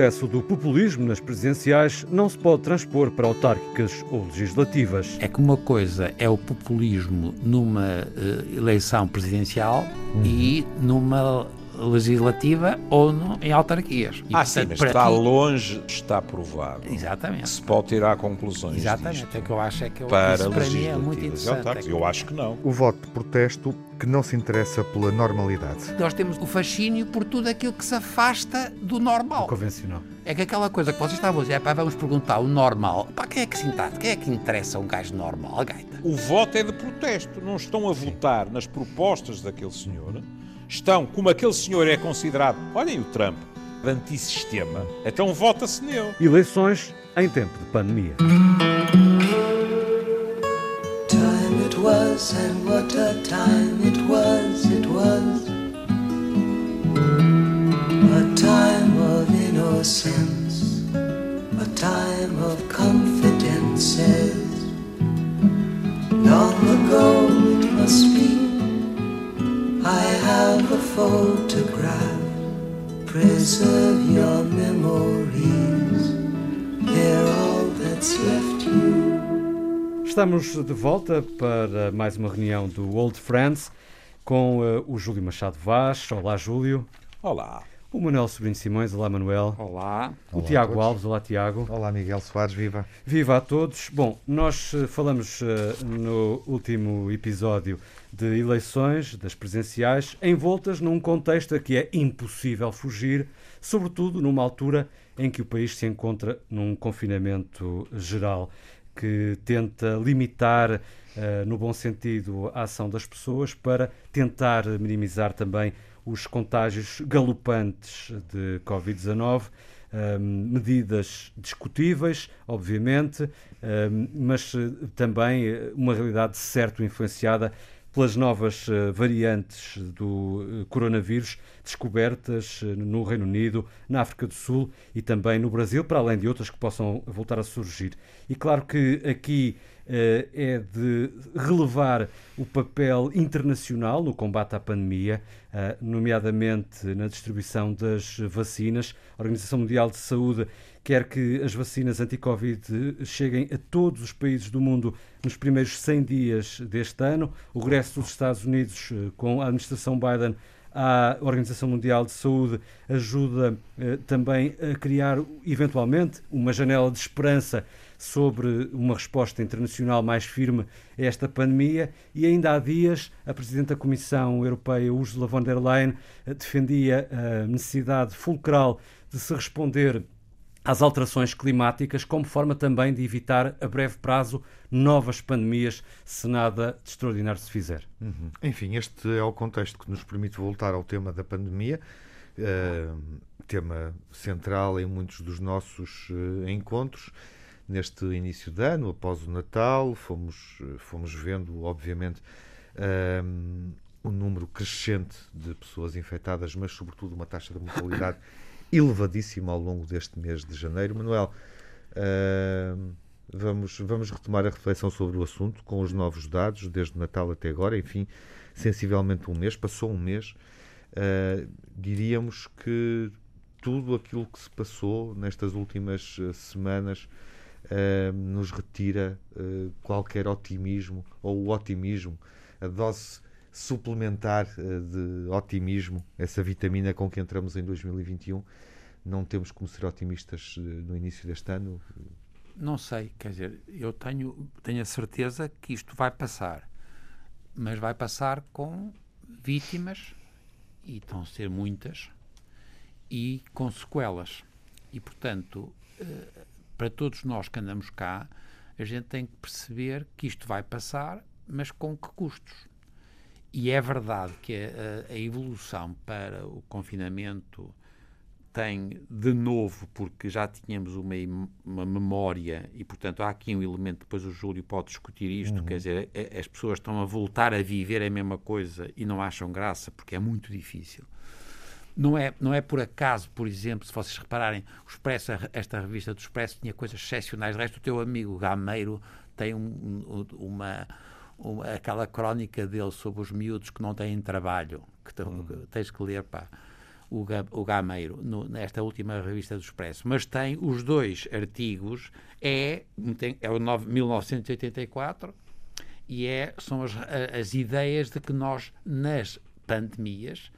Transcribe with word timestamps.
sucesso 0.00 0.26
do 0.26 0.40
populismo 0.40 1.04
nas 1.04 1.20
presidenciais 1.20 2.06
não 2.10 2.26
se 2.26 2.38
pode 2.38 2.62
transpor 2.62 3.10
para 3.10 3.26
autárquicas 3.26 4.02
ou 4.10 4.24
legislativas. 4.24 5.18
É 5.20 5.28
que 5.28 5.38
uma 5.38 5.58
coisa 5.58 6.14
é 6.16 6.26
o 6.26 6.38
populismo 6.38 7.34
numa 7.42 8.06
uh, 8.06 8.56
eleição 8.56 9.06
presidencial 9.06 9.84
uhum. 10.14 10.22
e 10.24 10.66
numa 10.80 11.46
legislativa 11.80 12.78
ou 12.88 13.12
no, 13.12 13.38
em 13.42 13.52
autarquias. 13.52 14.16
E, 14.28 14.34
ah, 14.34 14.44
portanto, 14.44 14.46
sim, 14.46 14.66
mas 14.68 14.82
está 14.82 15.06
ti... 15.06 15.12
longe, 15.12 15.82
está 15.86 16.22
provado. 16.22 16.82
Exatamente. 16.92 17.48
Se 17.48 17.62
pode 17.62 17.88
tirar 17.88 18.16
conclusões 18.16 18.76
Exatamente, 18.76 19.36
é 19.36 19.40
que 19.40 19.50
eu 19.50 19.60
acho 19.60 19.84
é 19.84 19.90
que 19.90 20.02
eu, 20.02 20.06
para 20.08 20.34
isso 20.34 20.50
para 20.50 20.66
mim 20.66 20.84
é 20.86 20.96
muito 20.96 21.24
interessante. 21.24 21.88
É 21.88 21.92
eu 21.92 22.04
acho 22.04 22.26
que 22.26 22.34
não. 22.34 22.58
O 22.62 22.70
voto 22.70 23.00
de 23.06 23.08
protesto 23.08 23.74
que 23.98 24.06
não 24.06 24.22
se 24.22 24.34
interessa 24.34 24.82
pela 24.82 25.12
normalidade. 25.12 25.94
Nós 25.98 26.14
temos 26.14 26.38
o 26.38 26.46
fascínio 26.46 27.04
por 27.06 27.22
tudo 27.22 27.48
aquilo 27.48 27.72
que 27.72 27.84
se 27.84 27.94
afasta 27.94 28.72
do 28.80 28.98
normal. 28.98 29.44
O 29.44 29.48
convencional. 29.48 30.02
É 30.24 30.34
que 30.34 30.42
aquela 30.42 30.70
coisa 30.70 30.92
que 30.92 30.98
vocês 30.98 31.14
estavam 31.14 31.40
a 31.40 31.44
dizer, 31.44 31.54
é 31.54 31.58
pá, 31.58 31.74
vamos 31.74 31.94
perguntar 31.94 32.38
o 32.38 32.48
normal. 32.48 33.08
Pá, 33.14 33.26
quem 33.26 33.42
é 33.42 33.46
que 33.46 33.58
se 33.58 33.66
interessa? 33.66 33.96
Quem 33.96 34.10
é 34.10 34.16
que 34.16 34.30
interessa 34.30 34.78
um 34.78 34.86
gajo 34.86 35.14
normal, 35.14 35.60
a 35.60 35.64
gaita? 35.64 36.00
O 36.02 36.16
voto 36.16 36.56
é 36.56 36.62
de 36.62 36.72
protesto. 36.72 37.40
Não 37.42 37.56
estão 37.56 37.88
a 37.88 37.92
votar 37.92 38.50
nas 38.50 38.66
propostas 38.66 39.42
daquele 39.42 39.72
senhor 39.72 40.22
estão, 40.70 41.04
como 41.04 41.28
aquele 41.28 41.52
senhor 41.52 41.86
é 41.88 41.96
considerado, 41.96 42.56
olhem 42.74 43.00
o 43.00 43.04
Trump, 43.04 43.36
antissistema, 43.84 44.86
então 45.04 45.34
vota-se 45.34 45.82
nele. 45.82 46.14
Eleições 46.20 46.94
em 47.16 47.28
tempo 47.28 47.50
de 47.58 47.64
pandemia. 47.66 48.14
Time 51.08 51.64
it 51.64 51.76
was 51.76 52.34
and 52.34 52.64
what 52.64 52.96
a 52.96 53.14
time 53.24 53.82
it 53.84 53.98
was, 54.08 54.64
it 54.66 54.86
was 54.86 55.50
A 58.12 58.34
time 58.36 58.96
of 59.00 59.28
innocence, 59.30 60.84
a 60.94 61.66
time 61.74 62.42
of 62.44 62.62
Preserve 73.50 74.08
your 74.12 74.44
memories. 74.44 76.14
They're 76.86 77.26
all 77.26 77.66
that's 77.80 78.16
left 78.20 78.64
you. 78.64 80.04
Estamos 80.04 80.54
de 80.54 80.72
volta 80.72 81.20
para 81.36 81.90
mais 81.90 82.16
uma 82.16 82.28
reunião 82.28 82.68
do 82.68 82.94
Old 82.94 83.18
Friends 83.18 83.72
com 84.24 84.60
uh, 84.60 84.84
o 84.86 85.00
Júlio 85.00 85.20
Machado 85.20 85.56
Vaz. 85.64 86.12
Olá, 86.12 86.36
Júlio. 86.36 86.86
Olá. 87.20 87.64
O 87.92 88.00
Manuel 88.00 88.28
Sobrinho 88.28 88.54
Simões, 88.54 88.94
olá 88.94 89.08
Manuel. 89.08 89.56
Olá. 89.58 90.14
O 90.30 90.38
olá 90.38 90.46
Tiago 90.46 90.80
Alves, 90.80 91.04
olá 91.04 91.18
Tiago. 91.18 91.66
Olá 91.68 91.90
Miguel 91.90 92.20
Soares, 92.20 92.54
viva. 92.54 92.86
Viva 93.04 93.36
a 93.36 93.40
todos. 93.40 93.90
Bom, 93.92 94.16
nós 94.28 94.72
uh, 94.74 94.86
falamos 94.86 95.40
uh, 95.40 95.84
no 95.84 96.40
último 96.46 97.10
episódio 97.10 97.80
de 98.12 98.38
eleições, 98.38 99.16
das 99.16 99.34
presenciais, 99.34 100.16
envoltas 100.22 100.80
num 100.80 101.00
contexto 101.00 101.56
a 101.56 101.58
que 101.58 101.76
é 101.76 101.88
impossível 101.92 102.70
fugir, 102.70 103.26
sobretudo 103.60 104.20
numa 104.20 104.42
altura 104.42 104.88
em 105.18 105.30
que 105.30 105.42
o 105.42 105.44
país 105.44 105.76
se 105.76 105.86
encontra 105.86 106.38
num 106.48 106.74
confinamento 106.74 107.86
geral 107.92 108.50
que 108.94 109.38
tenta 109.44 110.00
limitar, 110.02 110.72
uh, 110.72 111.46
no 111.46 111.56
bom 111.56 111.72
sentido, 111.72 112.50
a 112.54 112.62
ação 112.62 112.88
das 112.88 113.06
pessoas 113.06 113.54
para 113.54 113.90
tentar 114.12 114.66
minimizar 114.78 115.32
também 115.32 115.72
os 116.04 116.26
contágios 116.26 117.00
galopantes 117.06 118.12
de 118.32 118.60
Covid-19. 118.64 119.44
Um, 119.92 120.20
medidas 120.52 121.32
discutíveis, 121.36 122.30
obviamente, 122.46 123.24
um, 123.24 124.08
mas 124.14 124.54
eh, 124.54 124.86
também 124.94 125.48
eh, 125.48 125.72
uma 125.74 125.92
realidade 125.92 126.36
certo 126.36 126.84
influenciada 126.84 127.52
pelas 127.92 128.16
novas 128.16 128.68
uh, 128.68 128.92
variantes 128.92 129.76
do 129.78 130.62
uh, 130.62 130.66
coronavírus 130.66 131.38
descobertas 131.64 132.62
uh, 132.62 132.66
no 132.66 133.02
Reino 133.02 133.24
Unido, 133.24 133.66
na 133.88 134.00
África 134.00 134.26
do 134.26 134.34
Sul 134.34 134.70
e 134.94 135.02
também 135.02 135.38
no 135.38 135.50
Brasil, 135.50 135.84
para 135.84 135.98
além 135.98 136.18
de 136.18 136.28
outras 136.28 136.50
que 136.50 136.56
possam 136.56 137.02
voltar 137.06 137.38
a 137.38 137.42
surgir. 137.42 137.92
E 138.28 138.34
claro 138.34 138.62
que 138.64 139.02
aqui 139.04 139.56
eh, 139.92 140.28
é 140.32 140.58
de 140.58 141.10
relevar 141.34 142.08
o 142.38 142.46
papel 142.46 143.10
internacional 143.12 144.00
no 144.04 144.14
combate 144.14 144.54
à 144.54 144.60
pandemia, 144.60 145.20
eh, 145.52 145.76
nomeadamente 145.80 146.86
na 146.94 147.08
distribuição 147.08 147.72
das 147.72 148.18
vacinas. 148.20 148.94
A 149.18 149.22
Organização 149.22 149.58
Mundial 149.58 149.90
de 149.90 149.96
Saúde 149.96 150.46
quer 150.90 151.04
que 151.04 151.40
as 151.44 151.54
vacinas 151.54 152.00
anti-Covid 152.00 152.96
cheguem 153.04 153.48
a 153.54 153.58
todos 153.70 154.02
os 154.02 154.12
países 154.12 154.50
do 154.50 154.60
mundo 154.60 154.92
nos 155.22 155.36
primeiros 155.36 155.78
100 155.78 156.02
dias 156.02 156.60
deste 156.62 157.04
ano. 157.04 157.32
O 157.54 157.60
regresso 157.60 158.00
dos 158.00 158.10
Estados 158.10 158.44
Unidos 158.44 158.90
eh, 158.90 159.12
com 159.16 159.40
a 159.40 159.44
administração 159.44 159.96
Biden 159.96 160.34
à 160.74 161.16
Organização 161.20 161.68
Mundial 161.68 162.04
de 162.04 162.10
Saúde 162.10 162.60
ajuda 162.88 163.56
eh, 163.78 163.98
também 164.04 164.56
a 164.60 164.76
criar, 164.76 165.18
eventualmente, 165.46 166.22
uma 166.28 166.52
janela 166.52 166.90
de 166.90 166.98
esperança 166.98 167.64
sobre 167.96 168.68
uma 168.72 168.94
resposta 168.94 169.44
internacional 169.44 170.02
mais 170.02 170.24
firme 170.24 170.66
a 170.98 171.02
esta 171.04 171.28
pandemia 171.28 171.92
e 172.12 172.26
ainda 172.26 172.52
há 172.52 172.58
dias 172.58 173.12
a 173.24 173.32
Presidente 173.32 173.68
da 173.68 173.76
Comissão 173.76 174.44
Europeia, 174.44 174.92
Ursula 174.92 175.28
von 175.28 175.40
der 175.40 175.56
Leyen, 175.56 175.94
eh, 176.26 176.34
defendia 176.34 177.08
a 177.12 177.46
necessidade 177.46 178.12
fulcral 178.12 178.80
de 179.08 179.20
se 179.20 179.32
responder 179.32 180.02
às 180.64 180.82
alterações 180.82 181.32
climáticas, 181.34 182.04
como 182.04 182.24
forma 182.24 182.54
também 182.54 182.92
de 182.92 183.02
evitar 183.02 183.56
a 183.60 183.66
breve 183.66 183.96
prazo 183.98 184.42
novas 184.70 185.20
pandemias, 185.20 185.82
se 186.04 186.28
nada 186.28 186.78
de 186.84 186.90
extraordinário 186.90 187.40
se 187.40 187.50
fizer. 187.50 187.86
Uhum. 188.00 188.30
Enfim, 188.42 188.76
este 188.76 189.08
é 189.16 189.22
o 189.22 189.32
contexto 189.32 189.78
que 189.78 189.90
nos 189.90 190.04
permite 190.04 190.36
voltar 190.36 190.74
ao 190.74 190.84
tema 190.84 191.12
da 191.12 191.24
pandemia, 191.24 191.80
uh, 192.38 193.20
tema 193.46 193.94
central 194.12 194.78
em 194.78 194.86
muitos 194.86 195.22
dos 195.22 195.40
nossos 195.40 196.08
uh, 196.10 196.48
encontros 196.48 197.10
neste 197.68 198.04
início 198.06 198.50
de 198.50 198.62
ano, 198.62 198.90
após 198.90 199.22
o 199.22 199.30
Natal, 199.30 199.94
fomos, 199.94 200.58
fomos 200.78 201.14
vendo, 201.14 201.62
obviamente, 201.62 202.20
um, 203.24 203.72
um 204.02 204.10
número 204.10 204.46
crescente 204.48 205.16
de 205.32 205.54
pessoas 205.54 205.94
infectadas, 205.94 206.56
mas, 206.56 206.72
sobretudo, 206.72 207.14
uma 207.14 207.26
taxa 207.26 207.54
de 207.54 207.60
mortalidade 207.60 208.18
elevadíssima 208.72 209.52
ao 209.52 209.58
longo 209.58 209.86
deste 209.86 210.18
mês 210.18 210.44
de 210.44 210.54
janeiro. 210.54 210.94
Manuel, 210.94 211.32
uh, 211.92 212.92
vamos, 213.32 213.78
vamos 213.80 214.10
retomar 214.10 214.46
a 214.46 214.50
reflexão 214.50 214.90
sobre 214.90 215.16
o 215.18 215.22
assunto 215.22 215.62
com 215.64 215.80
os 215.80 215.92
novos 215.92 216.26
dados, 216.28 216.68
desde 216.68 216.98
Natal 216.98 217.30
até 217.30 217.48
agora, 217.48 217.76
enfim, 217.78 218.06
sensivelmente 218.54 219.30
um 219.30 219.34
mês, 219.34 219.56
passou 219.56 219.90
um 219.90 219.98
mês. 219.98 220.34
Uh, 220.92 221.48
diríamos 221.76 222.48
que 222.62 223.10
tudo 223.62 223.94
aquilo 223.94 224.26
que 224.26 224.38
se 224.38 224.50
passou 224.50 225.14
nestas 225.14 225.54
últimas 225.54 226.16
semanas 226.34 227.08
uh, 227.66 228.12
nos 228.12 228.50
retira 228.50 229.18
qualquer 229.82 230.26
otimismo 230.26 231.04
ou 231.22 231.44
o 231.44 231.50
otimismo, 231.50 232.18
a 232.60 232.66
dose 232.66 233.20
suplementar 233.52 234.46
uh, 234.58 234.80
de 234.80 235.28
otimismo, 235.30 236.04
essa 236.18 236.42
vitamina 236.42 236.94
com 236.94 237.10
que 237.10 237.20
entramos 237.20 237.56
em 237.56 237.64
2021. 237.64 238.42
Não 239.04 239.24
temos 239.24 239.50
como 239.50 239.66
ser 239.66 239.86
otimistas 239.86 240.56
no 240.58 240.96
início 240.96 241.26
deste 241.26 241.50
ano? 241.52 241.80
Não 242.54 242.76
sei, 242.76 243.12
quer 243.18 243.30
dizer, 243.30 243.60
eu 243.66 243.92
tenho, 243.92 244.48
tenho 244.62 244.82
a 244.82 244.84
certeza 244.84 245.50
que 245.60 245.72
isto 245.72 245.96
vai 245.96 246.10
passar, 246.10 246.68
mas 247.54 247.78
vai 247.78 247.94
passar 247.94 248.42
com 248.52 248.92
vítimas, 249.42 250.14
e 250.84 250.98
estão 250.98 251.22
a 251.22 251.26
ser 251.26 251.48
muitas, 251.48 252.10
e 253.10 253.42
com 253.54 253.70
sequelas. 253.70 254.44
E, 254.92 255.00
portanto, 255.00 255.72
para 256.76 256.88
todos 256.88 257.24
nós 257.24 257.48
que 257.48 257.58
andamos 257.58 257.90
cá, 257.90 258.28
a 258.78 258.84
gente 258.84 259.04
tem 259.04 259.26
que 259.26 259.36
perceber 259.36 260.06
que 260.16 260.26
isto 260.26 260.46
vai 260.46 260.62
passar, 260.62 261.22
mas 261.46 261.70
com 261.70 261.96
que 261.96 262.08
custos? 262.08 262.69
E 263.52 263.70
é 263.70 263.80
verdade 263.80 264.32
que 264.40 264.54
a, 264.54 265.12
a 265.12 265.18
evolução 265.18 265.94
para 266.06 266.46
o 266.46 266.62
confinamento 266.68 267.74
tem 268.52 269.00
de 269.08 269.32
novo, 269.32 269.86
porque 269.94 270.28
já 270.28 270.48
tínhamos 270.48 270.96
uma, 270.96 271.14
uma, 271.64 271.86
memória 271.86 272.68
e, 272.74 272.82
portanto, 272.84 273.22
há 273.22 273.30
aqui 273.30 273.54
um 273.54 273.62
elemento, 273.62 274.00
depois 274.00 274.24
o 274.24 274.32
Júlio 274.32 274.62
pode 274.62 274.88
discutir 274.88 275.30
isto, 275.30 275.58
uhum. 275.58 275.64
quer 275.64 275.76
dizer, 275.76 276.08
as 276.36 276.48
pessoas 276.48 276.78
estão 276.78 277.00
a 277.00 277.04
voltar 277.04 277.54
a 277.54 277.62
viver 277.62 278.02
a 278.02 278.10
mesma 278.10 278.38
coisa 278.38 278.90
e 278.96 279.04
não 279.04 279.22
acham 279.22 279.52
graça, 279.52 279.90
porque 279.92 280.16
é 280.16 280.18
muito 280.18 280.50
difícil. 280.50 281.04
Não 281.96 282.16
é, 282.16 282.32
não 282.40 282.54
é 282.54 282.60
por 282.60 282.80
acaso, 282.80 283.30
por 283.30 283.46
exemplo, 283.46 283.86
se 283.86 283.92
vocês 283.92 284.16
repararem, 284.16 284.64
o 284.84 284.88
Expresso, 284.88 285.32
esta 285.52 285.80
revista 285.80 286.14
do 286.14 286.18
Expresso 286.18 286.58
tinha 286.60 286.72
coisas 286.72 287.00
excepcionais. 287.00 287.54
De 287.54 287.62
resto, 287.62 287.76
o 287.76 287.80
teu 287.80 288.00
amigo 288.00 288.38
Gameiro 288.38 289.00
tem 289.36 289.54
um, 289.54 290.04
uma, 290.08 290.26
uma, 290.38 290.88
aquela 291.74 292.06
crónica 292.06 292.66
dele 292.66 292.90
sobre 292.90 293.20
os 293.20 293.32
miúdos 293.32 293.70
que 293.70 293.82
não 293.82 293.94
têm 293.94 294.20
trabalho, 294.20 294.82
que 295.04 295.22
hum. 295.22 295.44
tens 295.70 295.90
que 295.90 296.02
ler, 296.02 296.22
pá. 296.22 296.48
o, 297.08 297.26
o 297.50 297.64
Gameiro 297.64 298.20
no, 298.22 298.48
nesta 298.48 298.82
última 298.82 299.20
revista 299.20 299.56
do 299.56 299.60
Expresso, 299.60 300.06
mas 300.06 300.26
tem 300.26 300.58
os 300.60 300.82
dois 300.82 301.26
artigos, 301.32 302.10
é, 302.40 302.84
tem, 303.18 303.36
é 303.40 303.50
o 303.50 303.58
9, 303.58 303.90
1984 303.90 305.34
e 306.08 306.26
é, 306.26 306.54
são 306.58 306.82
as, 306.82 306.92
as 307.38 307.54
ideias 307.54 308.10
de 308.10 308.20
que 308.20 308.32
nós, 308.32 308.72
nas 308.84 309.38
pandemias, 309.66 310.50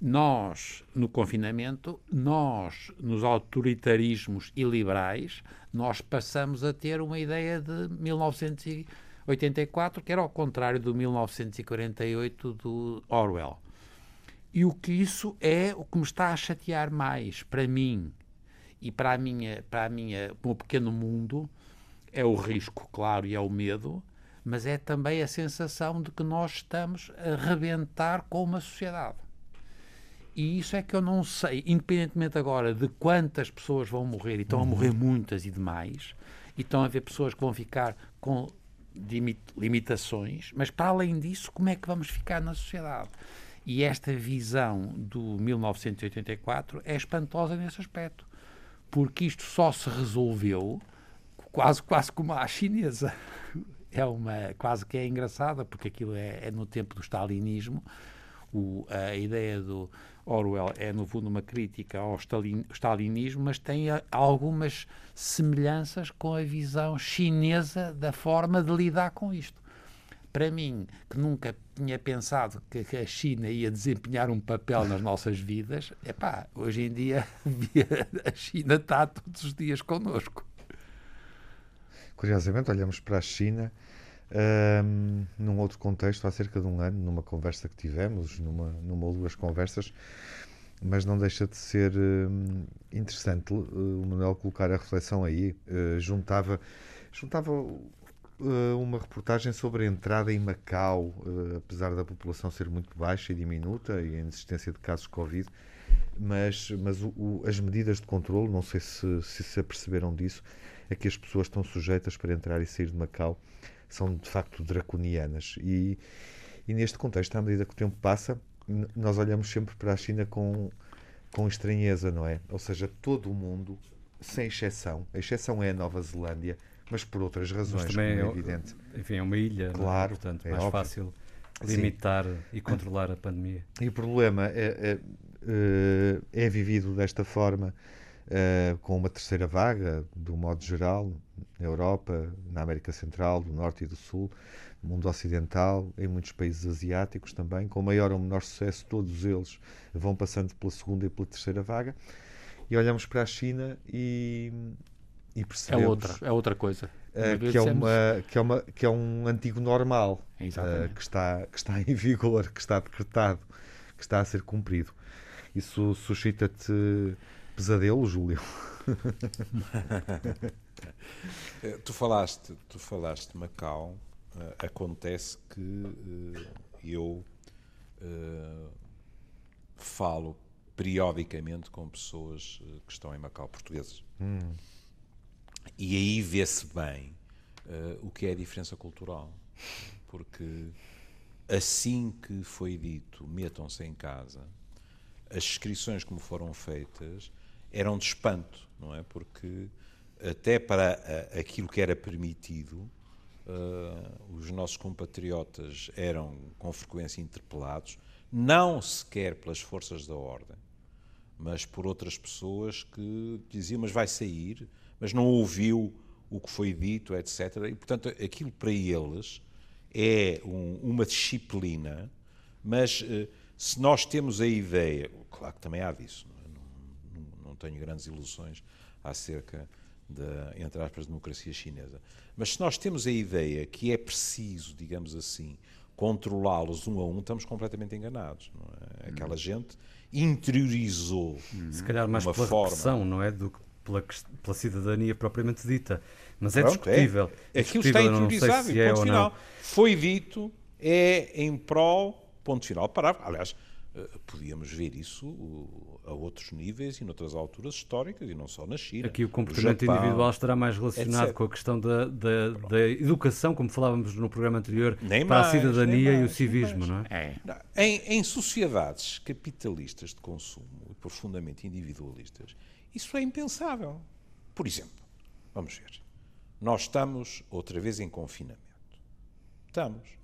nós, 0.00 0.82
no 0.94 1.08
confinamento, 1.08 2.00
nós, 2.10 2.90
nos 2.98 3.22
autoritarismos 3.22 4.50
iliberais, 4.56 5.42
nós 5.72 6.00
passamos 6.00 6.64
a 6.64 6.72
ter 6.72 7.00
uma 7.00 7.18
ideia 7.18 7.60
de 7.60 7.88
1984, 7.88 9.09
que 10.02 10.12
era 10.12 10.20
ao 10.20 10.28
contrário 10.28 10.80
do 10.80 10.94
1948 10.94 12.52
do 12.54 13.02
Orwell. 13.08 13.58
E 14.52 14.64
o 14.64 14.74
que 14.74 14.92
isso 14.92 15.36
é 15.40 15.72
o 15.76 15.84
que 15.84 15.98
me 15.98 16.04
está 16.04 16.32
a 16.32 16.36
chatear 16.36 16.90
mais 16.90 17.42
para 17.44 17.66
mim 17.68 18.12
e 18.80 18.90
para 18.90 19.12
a 19.12 19.18
minha, 19.18 19.64
para 19.70 19.84
a 19.84 19.88
minha, 19.88 20.34
para 20.40 20.50
o 20.50 20.54
pequeno 20.54 20.90
mundo, 20.90 21.48
é 22.12 22.24
o 22.24 22.34
risco, 22.34 22.88
claro, 22.90 23.26
e 23.26 23.34
é 23.34 23.40
o 23.40 23.48
medo, 23.48 24.02
mas 24.44 24.66
é 24.66 24.78
também 24.78 25.22
a 25.22 25.28
sensação 25.28 26.02
de 26.02 26.10
que 26.10 26.22
nós 26.22 26.52
estamos 26.52 27.12
a 27.16 27.36
rebentar 27.36 28.24
com 28.28 28.42
uma 28.42 28.60
sociedade. 28.60 29.18
E 30.34 30.58
isso 30.58 30.76
é 30.76 30.82
que 30.82 30.94
eu 30.94 31.00
não 31.00 31.22
sei, 31.22 31.62
independentemente 31.66 32.38
agora 32.38 32.74
de 32.74 32.88
quantas 32.88 33.50
pessoas 33.50 33.88
vão 33.88 34.04
morrer, 34.04 34.38
e 34.38 34.42
estão 34.42 34.62
a 34.62 34.64
morrer 34.64 34.92
muitas 34.92 35.44
e 35.44 35.50
demais, 35.50 36.14
e 36.56 36.62
estão 36.62 36.82
a 36.82 36.86
haver 36.86 37.02
pessoas 37.02 37.34
que 37.34 37.40
vão 37.40 37.52
ficar 37.52 37.96
com 38.20 38.48
limitações, 39.56 40.52
mas 40.54 40.70
para 40.70 40.86
além 40.86 41.18
disso, 41.18 41.50
como 41.52 41.68
é 41.68 41.76
que 41.76 41.86
vamos 41.86 42.08
ficar 42.08 42.40
na 42.40 42.54
sociedade? 42.54 43.10
E 43.64 43.82
esta 43.84 44.12
visão 44.12 44.92
do 44.96 45.36
1984 45.38 46.82
é 46.84 46.96
espantosa 46.96 47.56
nesse 47.56 47.80
aspecto, 47.80 48.26
porque 48.90 49.24
isto 49.24 49.42
só 49.42 49.70
se 49.70 49.88
resolveu 49.88 50.80
quase, 51.52 51.82
quase 51.82 52.10
como 52.10 52.32
a 52.32 52.46
chinesa. 52.46 53.14
É 53.92 54.04
uma 54.04 54.54
quase 54.56 54.86
que 54.86 54.96
é 54.96 55.06
engraçada, 55.06 55.64
porque 55.64 55.88
aquilo 55.88 56.14
é, 56.14 56.46
é 56.46 56.50
no 56.50 56.64
tempo 56.64 56.94
do 56.94 57.02
stalinismo. 57.02 57.82
O, 58.52 58.86
a 58.88 59.14
ideia 59.14 59.60
do 59.60 59.88
Orwell 60.24 60.72
é, 60.76 60.92
no 60.92 61.06
fundo, 61.06 61.28
uma 61.28 61.42
crítica 61.42 61.98
ao 61.98 62.16
stalin, 62.16 62.64
stalinismo, 62.72 63.44
mas 63.44 63.58
tem 63.58 63.90
a, 63.90 64.02
algumas 64.10 64.86
semelhanças 65.14 66.10
com 66.10 66.34
a 66.34 66.42
visão 66.42 66.98
chinesa 66.98 67.92
da 67.92 68.12
forma 68.12 68.62
de 68.62 68.72
lidar 68.72 69.10
com 69.10 69.32
isto 69.32 69.60
para 70.32 70.50
mim, 70.50 70.86
que 71.08 71.18
nunca 71.18 71.54
tinha 71.74 71.98
pensado 71.98 72.62
que 72.70 72.96
a 72.96 73.06
China 73.06 73.48
ia 73.48 73.70
desempenhar 73.70 74.30
um 74.30 74.40
papel 74.40 74.84
nas 74.84 75.00
nossas 75.00 75.38
vidas, 75.38 75.92
é 76.04 76.12
pá, 76.12 76.46
hoje 76.54 76.82
em 76.82 76.92
dia 76.92 77.26
a 78.24 78.32
China 78.32 78.74
está 78.74 79.06
todos 79.06 79.44
os 79.44 79.54
dias 79.54 79.82
connosco. 79.82 80.46
Curiosamente, 82.14 82.70
olhamos 82.70 83.00
para 83.00 83.18
a 83.18 83.20
China 83.20 83.72
um, 84.32 85.26
num 85.38 85.58
outro 85.58 85.78
contexto, 85.78 86.26
há 86.26 86.30
cerca 86.30 86.60
de 86.60 86.66
um 86.66 86.80
ano, 86.80 86.98
numa 86.98 87.22
conversa 87.22 87.68
que 87.68 87.76
tivemos, 87.76 88.38
numa, 88.38 88.70
numa 88.82 89.06
ou 89.06 89.14
duas 89.14 89.34
conversas, 89.34 89.92
mas 90.82 91.04
não 91.04 91.18
deixa 91.18 91.46
de 91.46 91.56
ser 91.56 91.92
um, 91.96 92.64
interessante 92.92 93.52
uh, 93.52 94.02
o 94.02 94.06
Manuel 94.06 94.34
colocar 94.34 94.70
a 94.70 94.76
reflexão 94.76 95.24
aí. 95.24 95.54
Uh, 95.68 95.98
juntava, 95.98 96.60
juntava 97.12 97.50
uh, 97.52 97.78
uma 98.80 98.98
reportagem 98.98 99.52
sobre 99.52 99.84
a 99.84 99.86
entrada 99.86 100.32
em 100.32 100.38
Macau, 100.38 101.14
uh, 101.26 101.56
apesar 101.58 101.94
da 101.94 102.04
população 102.04 102.50
ser 102.50 102.70
muito 102.70 102.96
baixa 102.96 103.32
e 103.32 103.36
diminuta 103.36 104.00
e 104.00 104.16
a 104.16 104.20
existência 104.20 104.72
de 104.72 104.78
casos 104.78 105.02
de 105.02 105.10
Covid, 105.10 105.48
mas, 106.18 106.70
mas 106.70 107.02
o, 107.02 107.08
o, 107.08 107.42
as 107.46 107.58
medidas 107.60 108.00
de 108.00 108.06
controle, 108.06 108.50
não 108.50 108.62
sei 108.62 108.80
se, 108.80 109.22
se 109.22 109.42
se 109.42 109.60
aperceberam 109.60 110.14
disso, 110.14 110.42
é 110.88 110.94
que 110.94 111.08
as 111.08 111.16
pessoas 111.16 111.46
estão 111.46 111.62
sujeitas 111.62 112.16
para 112.16 112.32
entrar 112.32 112.60
e 112.60 112.66
sair 112.66 112.86
de 112.86 112.96
Macau 112.96 113.38
são 113.94 114.14
de 114.14 114.28
facto 114.28 114.62
draconianas. 114.62 115.56
E, 115.62 115.98
e 116.66 116.74
neste 116.74 116.96
contexto, 116.98 117.36
à 117.36 117.42
medida 117.42 117.64
que 117.64 117.72
o 117.72 117.76
tempo 117.76 117.96
passa, 118.00 118.40
nós 118.94 119.18
olhamos 119.18 119.50
sempre 119.50 119.74
para 119.76 119.92
a 119.92 119.96
China 119.96 120.24
com, 120.26 120.70
com 121.32 121.48
estranheza, 121.48 122.10
não 122.10 122.26
é? 122.26 122.40
Ou 122.48 122.58
seja, 122.58 122.88
todo 123.02 123.30
o 123.30 123.34
mundo, 123.34 123.78
sem 124.20 124.46
exceção, 124.46 125.06
a 125.12 125.18
exceção 125.18 125.62
é 125.62 125.70
a 125.70 125.74
Nova 125.74 126.00
Zelândia, 126.02 126.56
mas 126.90 127.04
por 127.04 127.22
outras 127.22 127.50
razões, 127.52 127.84
mas 127.84 127.94
também 127.94 128.18
é, 128.18 128.20
é 128.20 128.26
evidente. 128.26 128.76
Enfim, 128.96 129.16
é 129.16 129.22
uma 129.22 129.36
ilha, 129.36 129.70
claro, 129.70 130.12
é? 130.12 130.16
portanto, 130.16 130.46
é 130.46 130.50
mais 130.50 130.64
óbvio. 130.64 130.78
fácil 130.78 131.14
limitar 131.62 132.24
Sim. 132.24 132.38
e 132.52 132.60
controlar 132.60 133.10
a 133.10 133.16
pandemia. 133.16 133.64
E 133.80 133.88
o 133.88 133.92
problema 133.92 134.46
é, 134.48 134.98
é, 134.98 136.20
é 136.32 136.48
vivido 136.48 136.94
desta 136.94 137.24
forma, 137.24 137.74
uh, 138.26 138.78
com 138.78 138.96
uma 138.96 139.08
terceira 139.08 139.46
vaga, 139.46 140.04
do 140.14 140.36
modo 140.36 140.62
geral, 140.62 141.12
na 141.58 141.66
Europa, 141.66 142.32
na 142.50 142.62
América 142.62 142.92
Central, 142.92 143.42
do 143.42 143.52
Norte 143.52 143.84
e 143.84 143.86
do 143.86 143.96
Sul, 143.96 144.30
no 144.82 144.90
mundo 144.90 145.08
ocidental, 145.08 145.92
em 145.98 146.08
muitos 146.08 146.32
países 146.32 146.66
asiáticos 146.66 147.32
também, 147.32 147.68
com 147.68 147.82
maior 147.82 148.12
ou 148.12 148.18
menor 148.18 148.42
sucesso, 148.42 148.86
todos 148.86 149.24
eles 149.24 149.58
vão 149.92 150.14
passando 150.16 150.54
pela 150.54 150.70
segunda 150.70 151.06
e 151.06 151.10
pela 151.10 151.26
terceira 151.26 151.62
vaga. 151.62 151.94
E 152.70 152.76
olhamos 152.76 153.04
para 153.04 153.22
a 153.22 153.26
China 153.26 153.76
e, 153.88 154.52
e 155.34 155.44
percebemos 155.44 155.84
é 155.84 155.88
outra 155.88 156.14
é 156.22 156.32
outra 156.32 156.54
coisa. 156.54 156.88
uh, 157.14 157.50
que 157.50 157.58
é 157.58 157.60
uma 157.60 158.24
que 158.28 158.38
é 158.38 158.40
uma 158.40 158.62
que 158.62 158.86
é 158.86 158.88
um 158.88 159.26
antigo 159.26 159.60
normal 159.60 160.24
uh, 160.40 160.94
que 160.94 161.00
está 161.00 161.46
que 161.50 161.58
está 161.58 161.80
em 161.80 161.94
vigor 161.94 162.52
que 162.52 162.60
está 162.60 162.78
decretado 162.78 163.40
que 163.96 164.02
está 164.02 164.20
a 164.20 164.24
ser 164.24 164.42
cumprido. 164.42 164.92
Isso 165.54 165.94
suscita-te 165.96 166.72
pesadelo 167.56 168.06
Júlio 168.06 168.40
tu 171.84 171.92
falaste 171.92 172.56
tu 172.68 172.78
falaste 172.78 173.36
Macau 173.36 173.98
uh, 174.34 174.54
acontece 174.58 175.38
que 175.48 176.34
eu 176.82 177.24
falo 179.76 180.34
periodicamente 180.74 181.70
com 181.70 181.86
pessoas 181.88 182.62
que 182.86 182.92
estão 182.92 183.14
em 183.14 183.18
Macau 183.18 183.46
portugueses 183.48 184.02
hum. 184.18 184.54
E 185.78 185.96
aí 185.96 186.22
vê-se 186.22 186.66
bem 186.66 187.16
uh, 187.66 188.06
o 188.06 188.10
que 188.10 188.26
é 188.26 188.32
a 188.32 188.34
diferença 188.34 188.76
cultural. 188.76 189.32
Porque 190.08 190.70
assim 191.48 192.12
que 192.22 192.42
foi 192.42 192.76
dito, 192.76 193.26
metam-se 193.26 193.84
em 193.84 193.94
casa, 193.94 194.46
as 195.28 195.44
inscrições 195.44 196.04
como 196.04 196.20
foram 196.20 196.52
feitas 196.52 197.32
eram 197.72 197.96
de 197.96 198.06
espanto, 198.06 198.68
não 198.78 198.94
é? 198.94 199.02
Porque 199.02 199.68
até 200.28 200.58
para 200.58 201.28
a, 201.34 201.38
aquilo 201.38 201.68
que 201.68 201.80
era 201.80 201.94
permitido, 201.96 202.90
uh, 203.46 204.34
os 204.34 204.50
nossos 204.50 204.76
compatriotas 204.76 205.90
eram 205.96 206.36
com 206.58 206.72
frequência 206.72 207.20
interpelados, 207.20 207.98
não 208.32 208.80
sequer 208.80 209.34
pelas 209.36 209.60
forças 209.60 210.06
da 210.06 210.14
ordem, 210.14 210.56
mas 211.38 211.64
por 211.64 211.86
outras 211.86 212.18
pessoas 212.18 212.84
que 212.84 213.40
diziam, 213.48 213.80
mas 213.80 213.90
vai 213.90 214.06
sair, 214.06 214.68
mas 214.98 215.12
não 215.12 215.24
ouviu 215.26 215.92
o 216.28 216.38
que 216.38 216.50
foi 216.50 216.72
dito, 216.72 217.14
etc. 217.14 217.56
E, 217.68 217.74
portanto, 217.74 218.08
aquilo 218.08 218.52
para 218.52 218.70
eles 218.70 219.42
é 219.92 220.40
um, 220.44 220.78
uma 220.82 221.04
disciplina, 221.04 222.10
mas 222.62 223.00
uh, 223.00 223.28
se 223.56 223.80
nós 223.80 224.06
temos 224.06 224.40
a 224.40 224.46
ideia, 224.46 225.10
claro 225.30 225.54
que 225.54 225.60
também 225.60 225.80
há 225.80 225.90
disso, 225.90 226.26
não, 226.28 226.36
é? 226.36 227.18
não, 227.18 227.50
não 227.50 227.56
tenho 227.56 227.80
grandes 227.80 228.06
ilusões 228.06 228.62
acerca 229.02 229.68
da, 230.10 230.54
entre 230.58 230.82
aspas, 230.82 231.06
democracia 231.06 231.52
chinesa, 231.52 232.00
mas 232.36 232.54
se 232.54 232.60
nós 232.60 232.76
temos 232.76 233.06
a 233.06 233.10
ideia 233.10 233.64
que 233.66 233.92
é 233.92 233.96
preciso, 233.96 234.74
digamos 234.74 235.14
assim, 235.14 235.56
controlá-los 235.96 236.86
um 236.88 236.98
a 236.98 237.06
um, 237.06 237.18
estamos 237.18 237.44
completamente 237.44 237.94
enganados. 237.94 238.50
É? 239.02 239.08
Aquela 239.10 239.34
hum. 239.34 239.38
gente 239.38 239.78
interiorizou 240.12 241.38
se 241.70 241.84
calhar 241.84 242.08
mais 242.08 242.26
uma 242.26 242.34
pela 242.34 242.46
forma, 242.46 242.68
repressão, 242.68 243.04
não 243.04 243.22
é, 243.22 243.30
do 243.30 243.50
que 243.50 243.58
pela, 243.84 244.04
pela 244.42 244.54
cidadania 244.54 245.14
propriamente 245.14 245.66
dita. 245.66 246.02
Mas 246.38 246.56
é 246.56 246.62
Pronto, 246.62 246.74
discutível. 246.74 247.30
É. 247.52 247.60
Aquilo 247.60 247.84
está 247.84 248.02
interiorizado 248.02 248.66
se 248.66 248.72
e 248.72 248.80
é 248.80 248.88
ponto 248.88 249.02
final. 249.02 249.36
Foi 249.60 249.94
dito, 249.94 250.50
é 250.78 251.42
em 251.42 251.56
prol, 251.56 252.32
ponto 252.42 252.66
final, 252.66 252.88
parágrafo. 252.88 253.28
Aliás, 253.28 253.54
podíamos 254.26 254.70
ver 254.70 254.94
isso 254.94 255.98
a 256.04 256.12
outros 256.12 256.52
níveis 256.52 256.98
e 256.98 257.04
noutras 257.04 257.34
alturas 257.34 257.74
históricas 257.74 258.28
e 258.28 258.34
não 258.34 258.46
só 258.46 258.66
na 258.66 258.76
China. 258.76 259.08
Aqui 259.08 259.24
o 259.24 259.28
comportamento 259.28 259.84
Japão, 259.84 259.96
individual 259.96 260.30
estará 260.30 260.54
mais 260.54 260.76
relacionado 260.76 261.24
etc. 261.24 261.34
com 261.34 261.44
a 261.44 261.48
questão 261.48 261.80
da, 261.80 262.04
da, 262.04 262.50
da, 262.68 262.88
educação, 262.88 263.54
como 263.54 263.68
falávamos 263.68 264.14
no 264.14 264.30
programa 264.30 264.58
anterior, 264.58 264.96
nem 265.02 265.26
para 265.26 265.40
mais, 265.40 265.48
a 265.48 265.58
cidadania 265.58 266.12
mais, 266.12 266.22
e 266.22 266.24
o 266.24 266.34
civismo, 266.34 266.86
não 266.86 267.04
é? 267.10 267.36
é. 267.74 267.84
Em, 267.84 268.18
em 268.18 268.22
sociedades 268.22 269.18
capitalistas 269.18 270.10
de 270.10 270.20
consumo 270.20 270.86
e 270.88 270.94
profundamente 270.94 271.66
individualistas, 271.66 272.54
isso 272.94 273.16
é 273.16 273.22
impensável. 273.22 274.00
Por 274.54 274.66
exemplo, 274.66 275.04
vamos 275.52 275.76
ver. 275.76 276.00
Nós 276.60 276.82
estamos 276.82 277.42
outra 277.50 277.80
vez 277.80 277.98
em 277.98 278.08
confinamento. 278.08 278.60
Estamos. 279.66 280.20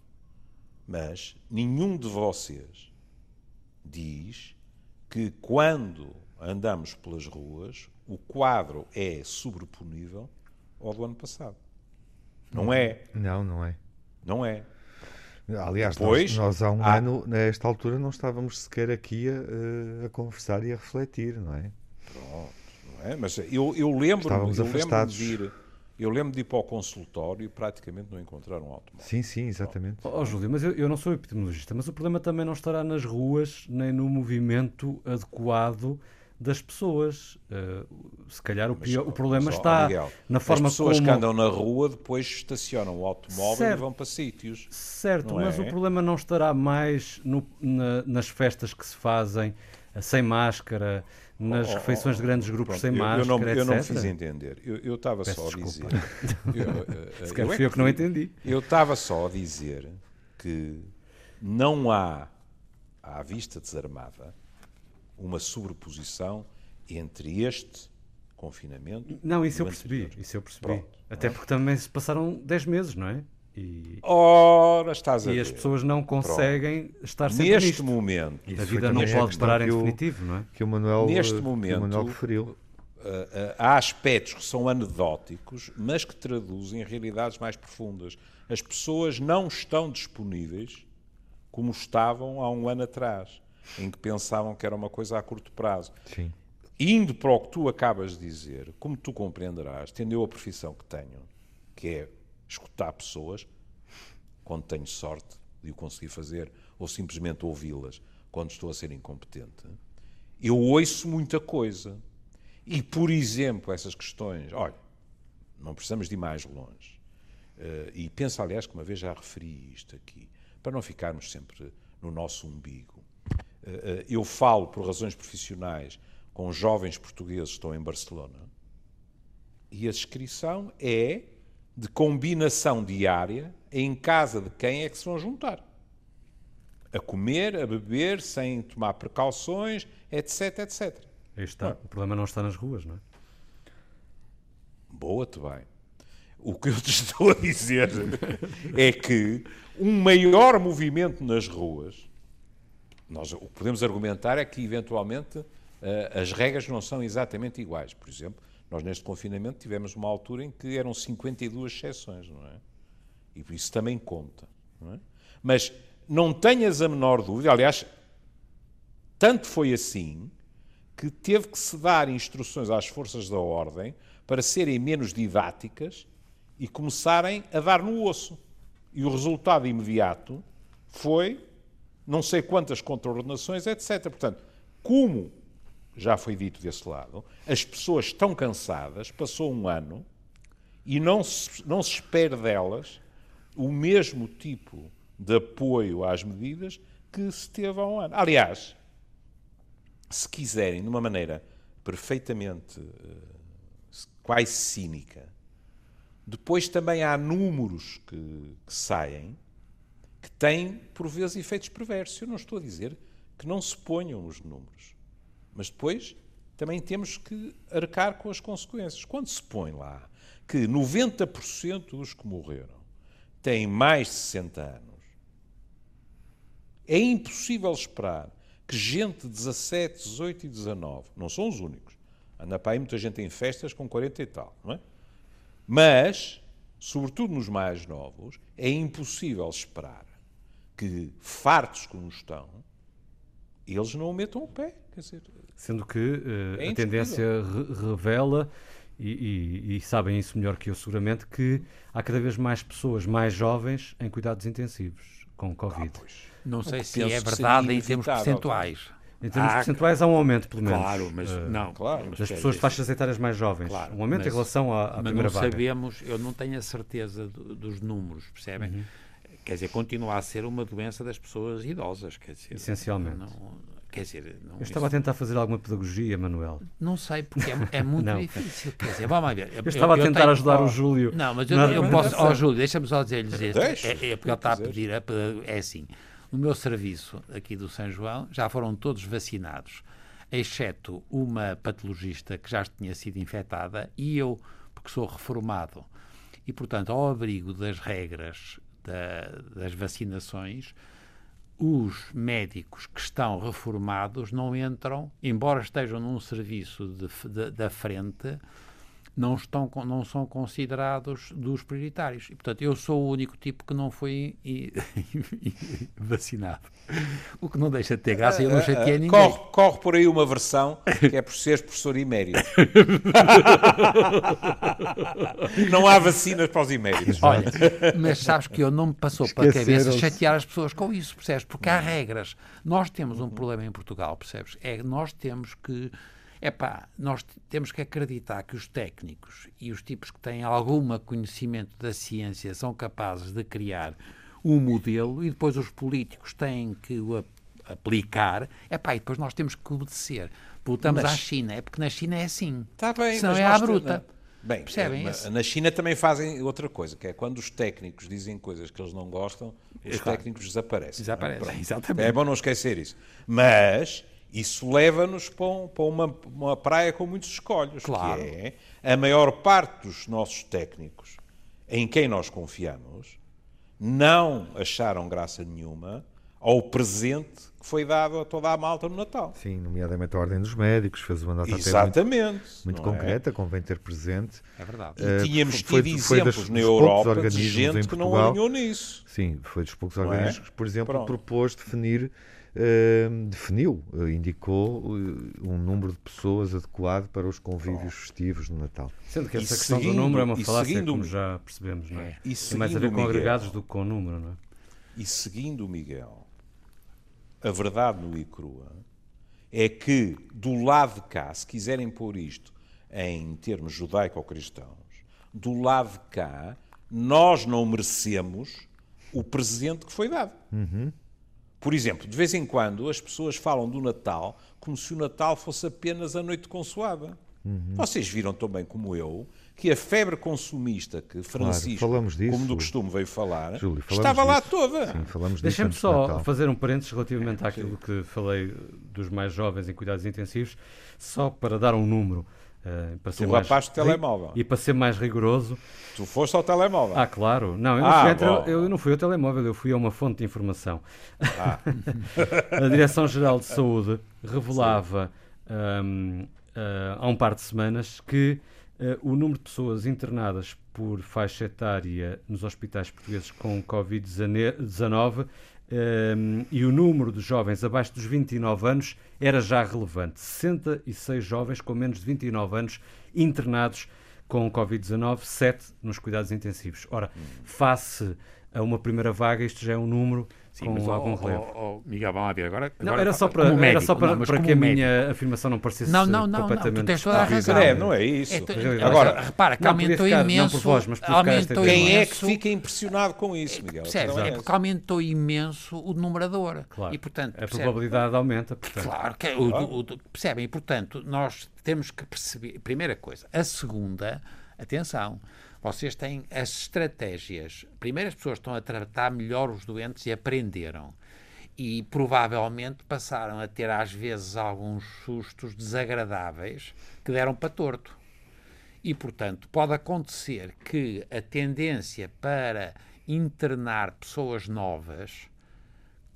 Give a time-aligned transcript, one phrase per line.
[0.86, 2.92] Mas nenhum de vocês
[3.86, 4.54] diz
[5.08, 10.28] que quando andamos pelas ruas, o quadro é sobreponível
[10.80, 11.56] ao do ano passado.
[12.52, 13.02] Não é?
[13.14, 13.76] Não, não é.
[14.24, 14.62] Não é.
[15.48, 20.06] Aliás, Depois, nós, nós há um há- ano, nesta altura, não estávamos sequer aqui a,
[20.06, 21.70] a conversar e a refletir, não é?
[22.12, 22.52] Pronto,
[22.98, 23.16] não é?
[23.16, 25.52] Mas eu, eu lembro-me lembro de ir,
[25.98, 29.00] eu lembro de ir para o consultório e praticamente não encontrar um automóvel.
[29.06, 29.98] Sim, sim, exatamente.
[30.04, 33.04] Ó Júlio, mas eu, eu não sou epidemiologista, mas o problema também não estará nas
[33.04, 35.98] ruas nem no movimento adequado
[36.38, 37.38] das pessoas.
[37.50, 37.84] Eh,
[38.28, 40.96] se calhar o, Mas, pior- ó, o problema mas, está Miguel, na forma As pessoas
[40.98, 41.06] como...
[41.06, 43.78] que andam na rua depois estacionam o automóvel Certo.
[43.78, 44.66] e vão para sítios.
[44.70, 45.62] Certo, mas é?
[45.62, 49.54] o problema não estará mais no- na- nas festas que se fazem
[49.94, 51.02] eh, sem máscara,
[51.38, 53.80] nas Oh, oh, refeições de grandes grupos Pronto, sem máscara, eu, não, eu não me
[53.80, 53.94] etc.
[53.94, 54.62] fiz entender.
[54.64, 55.84] Eu- estava só a dizer.
[56.54, 58.30] Eu, Se calhar eu é fui eu que não entendi.
[58.44, 59.88] Eu estava só a dizer
[60.38, 60.80] que
[61.40, 62.28] não há,
[63.02, 64.34] à vista desarmada,
[65.18, 66.46] uma sobreposição
[66.88, 67.90] entre este
[68.34, 69.18] confinamento.
[69.22, 70.20] Não, isso e eu percebi, anterior.
[70.20, 70.66] isso eu percebi.
[70.66, 73.22] Pronto, Até porque também se passaram 10 meses, não é?
[73.56, 75.40] E, Ora, estás a e ver.
[75.40, 77.84] as pessoas não conseguem estar sempre Neste nisto.
[77.84, 80.44] momento, A vida não pode parar em o- definitivo, não é?
[80.52, 82.56] Que o Manuel, Neste eh, que momento, o Manuel referiu.
[83.02, 88.18] ah, ah, há aspectos que são anedóticos, mas que traduzem realidades mais profundas.
[88.48, 90.84] As pessoas não estão disponíveis
[91.50, 93.40] como estavam há um ano atrás,
[93.78, 95.92] em que pensavam que era uma coisa a curto prazo.
[96.04, 96.30] Sim.
[96.78, 100.74] Indo para o que tu acabas de dizer, como tu compreenderás, tendo eu a profissão
[100.74, 101.22] que tenho,
[101.74, 102.08] que é
[102.48, 103.46] escutar pessoas,
[104.44, 108.00] quando tenho sorte de o conseguir fazer, ou simplesmente ouvi-las
[108.30, 109.66] quando estou a ser incompetente,
[110.40, 111.98] eu ouço muita coisa.
[112.66, 114.74] E, por exemplo, essas questões, olha,
[115.58, 117.00] não precisamos de ir mais longe.
[117.58, 120.28] Eh, e penso, aliás, que uma vez já referi isto aqui,
[120.62, 121.72] para não ficarmos sempre
[122.02, 123.02] no nosso umbigo.
[123.62, 125.98] Eh, eh, eu falo, por razões profissionais,
[126.34, 128.46] com jovens portugueses que estão em Barcelona
[129.70, 131.22] e a descrição é
[131.76, 135.62] de combinação diária em casa de quem é que se vão juntar.
[136.92, 140.98] A comer, a beber, sem tomar precauções, etc, etc.
[141.36, 141.72] Aí está.
[141.72, 142.98] O problema não está nas ruas, não é?
[144.88, 145.66] Boa-te bem.
[146.38, 147.90] O que eu te estou a dizer
[148.74, 149.44] é que
[149.78, 152.08] um maior movimento nas ruas,
[153.08, 155.44] nós o que podemos argumentar é que, eventualmente,
[155.82, 157.92] eh, as regras não são exatamente iguais.
[157.92, 162.60] Por exemplo, nós neste confinamento tivemos uma altura em que eram 52 exceções, não é?
[163.34, 164.48] E isso também conta.
[164.80, 165.00] Não é?
[165.42, 165.72] Mas
[166.08, 167.86] não tenhas a menor dúvida, aliás,
[169.18, 170.30] tanto foi assim
[170.96, 173.94] que teve que se dar instruções às forças da ordem
[174.26, 176.06] para serem menos didáticas
[176.58, 178.38] e começarem a dar no osso.
[178.92, 180.42] E o resultado imediato
[180.88, 181.44] foi
[182.06, 184.02] não sei quantas contraordenações, etc.
[184.04, 184.42] Portanto,
[184.82, 185.32] como
[185.96, 190.04] já foi dito desse lado, as pessoas estão cansadas, passou um ano
[190.84, 193.00] e não se, não se espera delas
[193.56, 196.78] o mesmo tipo de apoio às medidas
[197.10, 198.14] que se teve há um ano.
[198.14, 198.76] Aliás,
[200.10, 201.42] se quiserem, de uma maneira
[201.82, 205.26] perfeitamente eh, quase cínica,
[206.26, 209.36] depois também há números que, que saem
[210.20, 212.20] que têm, por vezes, efeitos perversos.
[212.20, 212.98] Eu não estou a dizer
[213.38, 214.95] que não se ponham os números,
[215.56, 216.14] mas depois
[216.56, 219.04] também temos que arcar com as consequências.
[219.04, 220.08] Quando se põe lá
[220.46, 222.76] que 90% dos que morreram
[223.42, 225.04] têm mais de 60 anos,
[226.86, 228.30] é impossível esperar
[228.66, 231.96] que gente de 17, 18 e 19, não são os únicos,
[232.38, 234.80] anda para aí muita gente em festas com 40 e tal, não é?
[235.66, 236.40] Mas,
[236.78, 240.06] sobretudo nos mais novos, é impossível esperar
[240.76, 242.48] que, fartos como estão,
[243.66, 244.74] eles não metam o pé.
[244.96, 245.22] Quer dizer,
[245.54, 246.22] Sendo que
[246.58, 248.50] eh, É a tendência re- revela,
[248.98, 251.60] e, e- e sabem isso melhor que eu seguramente, que
[251.92, 255.92] há cada vez mais pessoas mais jovens em cuidados intensivos com Covid.
[256.46, 258.90] Não sei que se é verdade em termos percentuais.
[259.22, 260.78] em termos Há- percentuais há um aumento, pelo menos.
[260.80, 261.74] Claro, mas eh, não.
[261.74, 263.68] claro, mas das pessoas de faixas etárias mais jovens.
[263.68, 265.50] Claro, um aumento mas- em relação à, à mas primeira não vaga.
[265.50, 268.70] sabemos, eu não tenho a certeza do- dos números, percebem?
[268.70, 268.84] Uhum.
[269.44, 272.54] Quer dizer, continua a ser uma doença das pessoas idosas, quer dizer.
[272.54, 273.16] Essencialmente.
[273.18, 273.58] Não,
[273.96, 276.60] quer dizer, não, Eu estava a tentar fazer alguma pedagogia, Manuel.
[276.78, 278.20] não sei, porque é, é muito Não.
[278.20, 278.72] difícil.
[278.78, 279.50] Quer dizer, vamos ver.
[279.54, 281.12] Eu estava a tentar ajudar o Júlio.
[281.14, 282.14] Não, mas eu, na eu posso.
[282.16, 283.58] Ó, Júlio, deixa-me só dizer-lhes isto.
[283.60, 284.90] Deixa, É, é porque ele está a pedir.
[284.90, 285.02] É,
[285.46, 285.86] é assim:
[286.30, 289.82] no meu serviço aqui do São João já foram todos vacinados,
[290.30, 294.38] exceto uma patologista que já tinha sido infectada e eu,
[294.74, 295.84] porque sou reformado.
[296.46, 300.74] E, portanto, ao abrigo das regras da- das vacinações,
[301.58, 308.38] os médicos que estão reformados não entram, embora estejam num serviço de, de, da frente,
[309.16, 312.28] não, estão, não são considerados dos prioritários.
[312.30, 314.36] E, portanto, eu sou o único tipo que não foi
[315.96, 316.68] vacinado.
[317.40, 319.08] O que não deixa de ter graça e eu não chateei ninguém.
[319.08, 322.38] Corre, corre por aí uma versão que é por seres professor emérito.
[325.70, 327.22] não há vacinas para os eméritos.
[327.22, 327.50] Olha,
[327.98, 331.16] mas sabes que eu não me passou para a cabeça chatear as pessoas com isso,
[331.16, 331.44] percebes?
[331.44, 332.36] Porque há regras.
[332.64, 334.58] Nós temos um problema em Portugal, percebes?
[334.60, 335.90] É nós temos que
[336.40, 340.98] é pá, nós temos que acreditar que os técnicos e os tipos que têm algum
[340.98, 343.96] conhecimento da ciência são capazes de criar
[344.44, 347.24] um modelo e depois os políticos têm que o
[347.64, 348.48] aplicar.
[348.70, 350.30] É pá, e depois nós temos que obedecer.
[350.64, 352.66] Voltamos mas, à China, é porque na China é assim.
[352.72, 354.04] Está bem, Senão é à bruta.
[354.42, 358.38] Bem, Percebem é, na China também fazem outra coisa, que é quando os técnicos dizem
[358.38, 359.52] coisas que eles não gostam,
[359.84, 360.18] os claro.
[360.18, 361.00] técnicos desaparecem.
[361.00, 362.06] Desaparecem, exatamente.
[362.06, 362.96] É bom não esquecer isso.
[363.26, 364.04] Mas
[364.40, 368.22] isso leva-nos para, para uma, uma, praia com muitos escolhos, claro.
[368.22, 368.28] que
[368.82, 371.16] é a maior parte dos nossos técnicos,
[371.66, 373.18] em quem nós confiamos,
[373.80, 376.04] não acharam graça nenhuma
[376.38, 379.32] ao presente que foi dado a toda a malta no Natal.
[379.34, 383.32] Sim, nomeadamente a Ordem dos Médicos, fez uma nota Exatamente, até muito, muito concreta, é?
[383.32, 384.42] convém ter presente.
[384.58, 385.02] É verdade.
[385.02, 389.02] E tínhamos tido foi, exemplos foi das, na Europa de gente que não alinhou nisso.
[389.06, 390.08] Sim, foi dos poucos não é?
[390.08, 390.50] organismos é?
[390.50, 391.06] que, por exemplo, Pronto.
[391.06, 392.12] propôs definir
[392.56, 394.96] Uh, definiu, uh, indicou uh,
[395.42, 398.00] um número de pessoas adequado para os convívios oh.
[398.00, 398.90] festivos no Natal.
[399.06, 401.90] Sendo que essa e questão seguindo, do número é uma falácia, seguindo, como já percebemos,
[401.90, 402.18] não é?
[402.24, 404.36] E Tem mais a ver com Miguel, agregados do que com o número, não é?
[404.96, 406.26] E seguindo o Miguel,
[407.42, 408.72] a verdade no e crua
[409.52, 412.54] é que, do lado de cá, se quiserem pôr isto
[412.90, 416.56] em termos judaico-cristãos, do lado de cá,
[416.90, 418.66] nós não merecemos
[419.12, 420.32] o presente que foi dado.
[420.50, 420.90] Uhum.
[421.66, 425.34] Por exemplo, de vez em quando as pessoas falam do Natal como se o Natal
[425.34, 427.18] fosse apenas a noite consoada.
[427.44, 427.74] Uhum.
[427.74, 429.26] Vocês viram tão bem como eu
[429.56, 434.22] que a febre consumista que Francisco, claro, disso, como do costume, veio falar, Júlio, estava
[434.22, 434.32] disso.
[434.32, 435.04] lá toda.
[435.42, 438.54] Deixem-me só fazer um parênteses relativamente àquilo que falei
[438.92, 440.56] dos mais jovens em cuidados intensivos,
[440.96, 442.24] só para dar um número.
[442.66, 444.32] Uh, para tu ser rapaz de telemóvel.
[444.34, 445.56] E para ser mais rigoroso.
[445.94, 446.98] Tu foste ao telemóvel.
[446.98, 447.56] Ah, claro.
[447.56, 450.18] Não, eu não, ah, fui, eu, não fui ao telemóvel, eu fui a uma fonte
[450.18, 450.80] de informação.
[451.38, 451.60] Ah.
[452.50, 455.12] a Direção-Geral de Saúde revelava
[455.48, 458.40] um, uh, ah, há um par de semanas que
[458.80, 465.26] uh, o número de pessoas internadas por faixa etária nos hospitais portugueses com Covid-19 um,
[466.50, 470.20] e o número de jovens abaixo dos 29 anos era já relevante.
[470.20, 472.80] 66 jovens com menos de 29 anos
[473.14, 473.88] internados
[474.28, 476.86] com Covid-19, 7 nos cuidados intensivos.
[476.90, 477.10] Ora,
[477.44, 478.16] face
[478.52, 481.52] a uma primeira vaga, isto já é um número Sim, com mas, algum relevo.
[481.54, 482.72] Oh, oh, Miguel, vamos ver agora.
[482.80, 484.74] Não, era só para, médico, era só para, não, para que a médico.
[484.74, 486.76] minha afirmação não parecesse não, não, não, completamente.
[486.76, 487.58] Não, tu tens toda a razão.
[487.58, 488.32] É, não é isso.
[488.34, 490.58] É, agora, repara que aumentou ficar, imenso.
[490.60, 493.82] Voz, aumentou Quem imenso, é que fica impressionado com isso, Miguel?
[493.82, 494.16] Percebes?
[494.16, 496.64] É porque aumentou imenso o numerador.
[496.70, 496.94] Claro.
[496.94, 498.56] E, portanto, a probabilidade aumenta.
[498.56, 498.84] Portanto.
[498.84, 500.46] Claro, que, é o, o, percebem?
[500.46, 502.60] E, portanto, nós temos que perceber.
[502.60, 503.26] Primeira coisa.
[503.30, 504.22] A segunda,
[504.58, 505.20] atenção
[505.72, 507.66] vocês têm as estratégias.
[507.80, 510.94] Primeiro, as pessoas estão a tratar melhor os doentes e aprenderam.
[511.58, 516.72] E provavelmente passaram a ter, às vezes, alguns sustos desagradáveis
[517.04, 517.98] que deram para torto.
[518.84, 522.72] E, portanto, pode acontecer que a tendência para
[523.08, 525.28] internar pessoas novas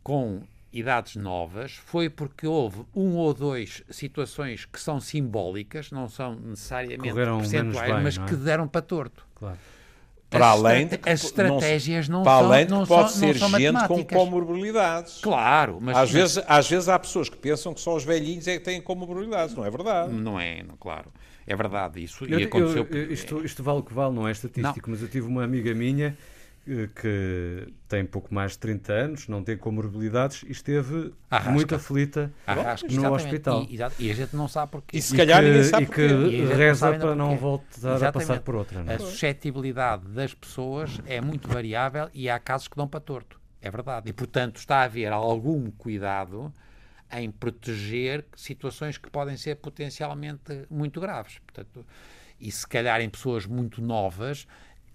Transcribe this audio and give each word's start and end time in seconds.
com 0.02 0.42
idades 0.72 1.16
novas 1.16 1.72
foi 1.72 2.09
porque 2.09 2.46
houve 2.46 2.85
um 2.94 3.16
ou 3.16 3.35
dois 3.35 3.83
situações 3.90 4.64
que 4.64 4.80
são 4.80 5.00
simbólicas, 5.00 5.90
não 5.90 6.09
são 6.09 6.35
necessariamente 6.37 7.11
Correram 7.11 7.38
percentuais, 7.38 7.92
bem, 7.92 8.02
mas 8.02 8.18
é? 8.18 8.24
que 8.24 8.37
deram 8.37 8.68
para 8.68 8.83
torto. 8.83 9.26
Claro. 9.35 9.59
Para 10.28 10.46
além 10.50 10.87
de 10.87 10.96
que, 10.96 11.09
as 11.09 11.24
estratégias 11.24 12.09
não, 12.09 12.18
não 12.18 12.24
para 12.24 12.38
são, 12.38 12.46
além 12.46 12.66
de 12.66 12.72
que 12.72 12.87
pode 12.87 13.11
são, 13.11 13.18
ser 13.18 13.35
gente 13.35 13.88
com 13.88 14.04
comorbilidades. 14.04 15.18
Claro, 15.20 15.78
mas 15.80 15.96
às, 15.96 16.02
mas... 16.02 16.11
Vezes, 16.12 16.44
às 16.46 16.70
vezes 16.70 16.88
há 16.88 16.96
pessoas 17.00 17.28
que 17.28 17.37
pensam 17.37 17.74
que 17.74 17.80
só 17.80 17.96
os 17.96 18.04
velhinhos 18.04 18.46
é 18.46 18.56
que 18.56 18.64
têm 18.64 18.80
comorbilidades, 18.80 19.56
não 19.56 19.64
é 19.64 19.70
verdade? 19.70 20.12
Não 20.12 20.38
é, 20.38 20.62
não, 20.62 20.76
claro. 20.76 21.12
É 21.44 21.56
verdade 21.56 22.00
isso. 22.00 22.24
Eu, 22.26 22.38
e 22.38 22.44
aconteceu... 22.44 22.87
Eu, 22.88 23.12
isto, 23.12 23.44
isto 23.44 23.61
vale 23.64 23.80
o 23.80 23.83
que 23.83 23.92
vale, 23.92 24.14
não 24.14 24.28
é 24.28 24.30
estatístico, 24.30 24.88
não. 24.88 24.94
mas 24.94 25.02
eu 25.02 25.09
tive 25.09 25.26
uma 25.26 25.42
amiga 25.42 25.74
minha 25.74 26.16
que 26.94 27.73
tem 27.88 28.05
pouco 28.05 28.33
mais 28.33 28.53
de 28.53 28.59
30 28.59 28.92
anos, 28.92 29.29
não 29.29 29.42
tem 29.42 29.57
comorbilidades 29.57 30.42
e 30.46 30.53
esteve 30.53 31.12
Arrasca. 31.31 31.51
muito 31.53 31.75
aflita 31.75 32.33
Arrasca. 32.46 32.87
no 32.87 32.92
Exatamente. 32.92 33.25
hospital. 33.25 33.66
E, 33.68 33.77
e, 33.99 34.11
a 34.11 34.14
gente 34.14 34.37
não 34.37 34.46
sabe 34.46 34.73
porquê. 34.73 34.96
E 34.96 35.03
se 35.03 35.16
calhar 35.16 35.42
e 35.42 35.49
ninguém 35.49 35.64
sabe 35.64 35.85
e 35.85 35.87
que 35.87 36.03
e 36.03 36.44
reza 36.44 36.92
para 36.92 37.14
não 37.14 37.37
voltar 37.37 37.66
Exatamente. 37.77 38.05
a 38.05 38.12
passar 38.12 38.40
por 38.40 38.55
outra. 38.55 38.85
Não? 38.85 38.92
É? 38.92 38.96
A 38.96 38.99
suscetibilidade 38.99 40.07
das 40.09 40.35
pessoas 40.35 41.01
é 41.07 41.20
muito 41.20 41.49
variável 41.49 42.09
e 42.12 42.29
há 42.29 42.38
casos 42.38 42.68
que 42.68 42.77
dão 42.77 42.87
para 42.87 43.01
torto. 43.01 43.40
É 43.62 43.70
verdade. 43.70 44.09
E, 44.09 44.12
portanto, 44.12 44.57
está 44.57 44.79
a 44.79 44.85
haver 44.85 45.12
algum 45.12 45.70
cuidado 45.70 46.53
em 47.12 47.31
proteger 47.31 48.25
situações 48.37 48.96
que 48.96 49.11
podem 49.11 49.37
ser 49.37 49.57
potencialmente 49.57 50.66
muito 50.70 51.01
graves. 51.01 51.38
Portanto, 51.38 51.85
e 52.40 52.51
se 52.51 52.66
calhar 52.66 53.01
em 53.01 53.11
pessoas 53.11 53.44
muito 53.44 53.83
novas 53.83 54.46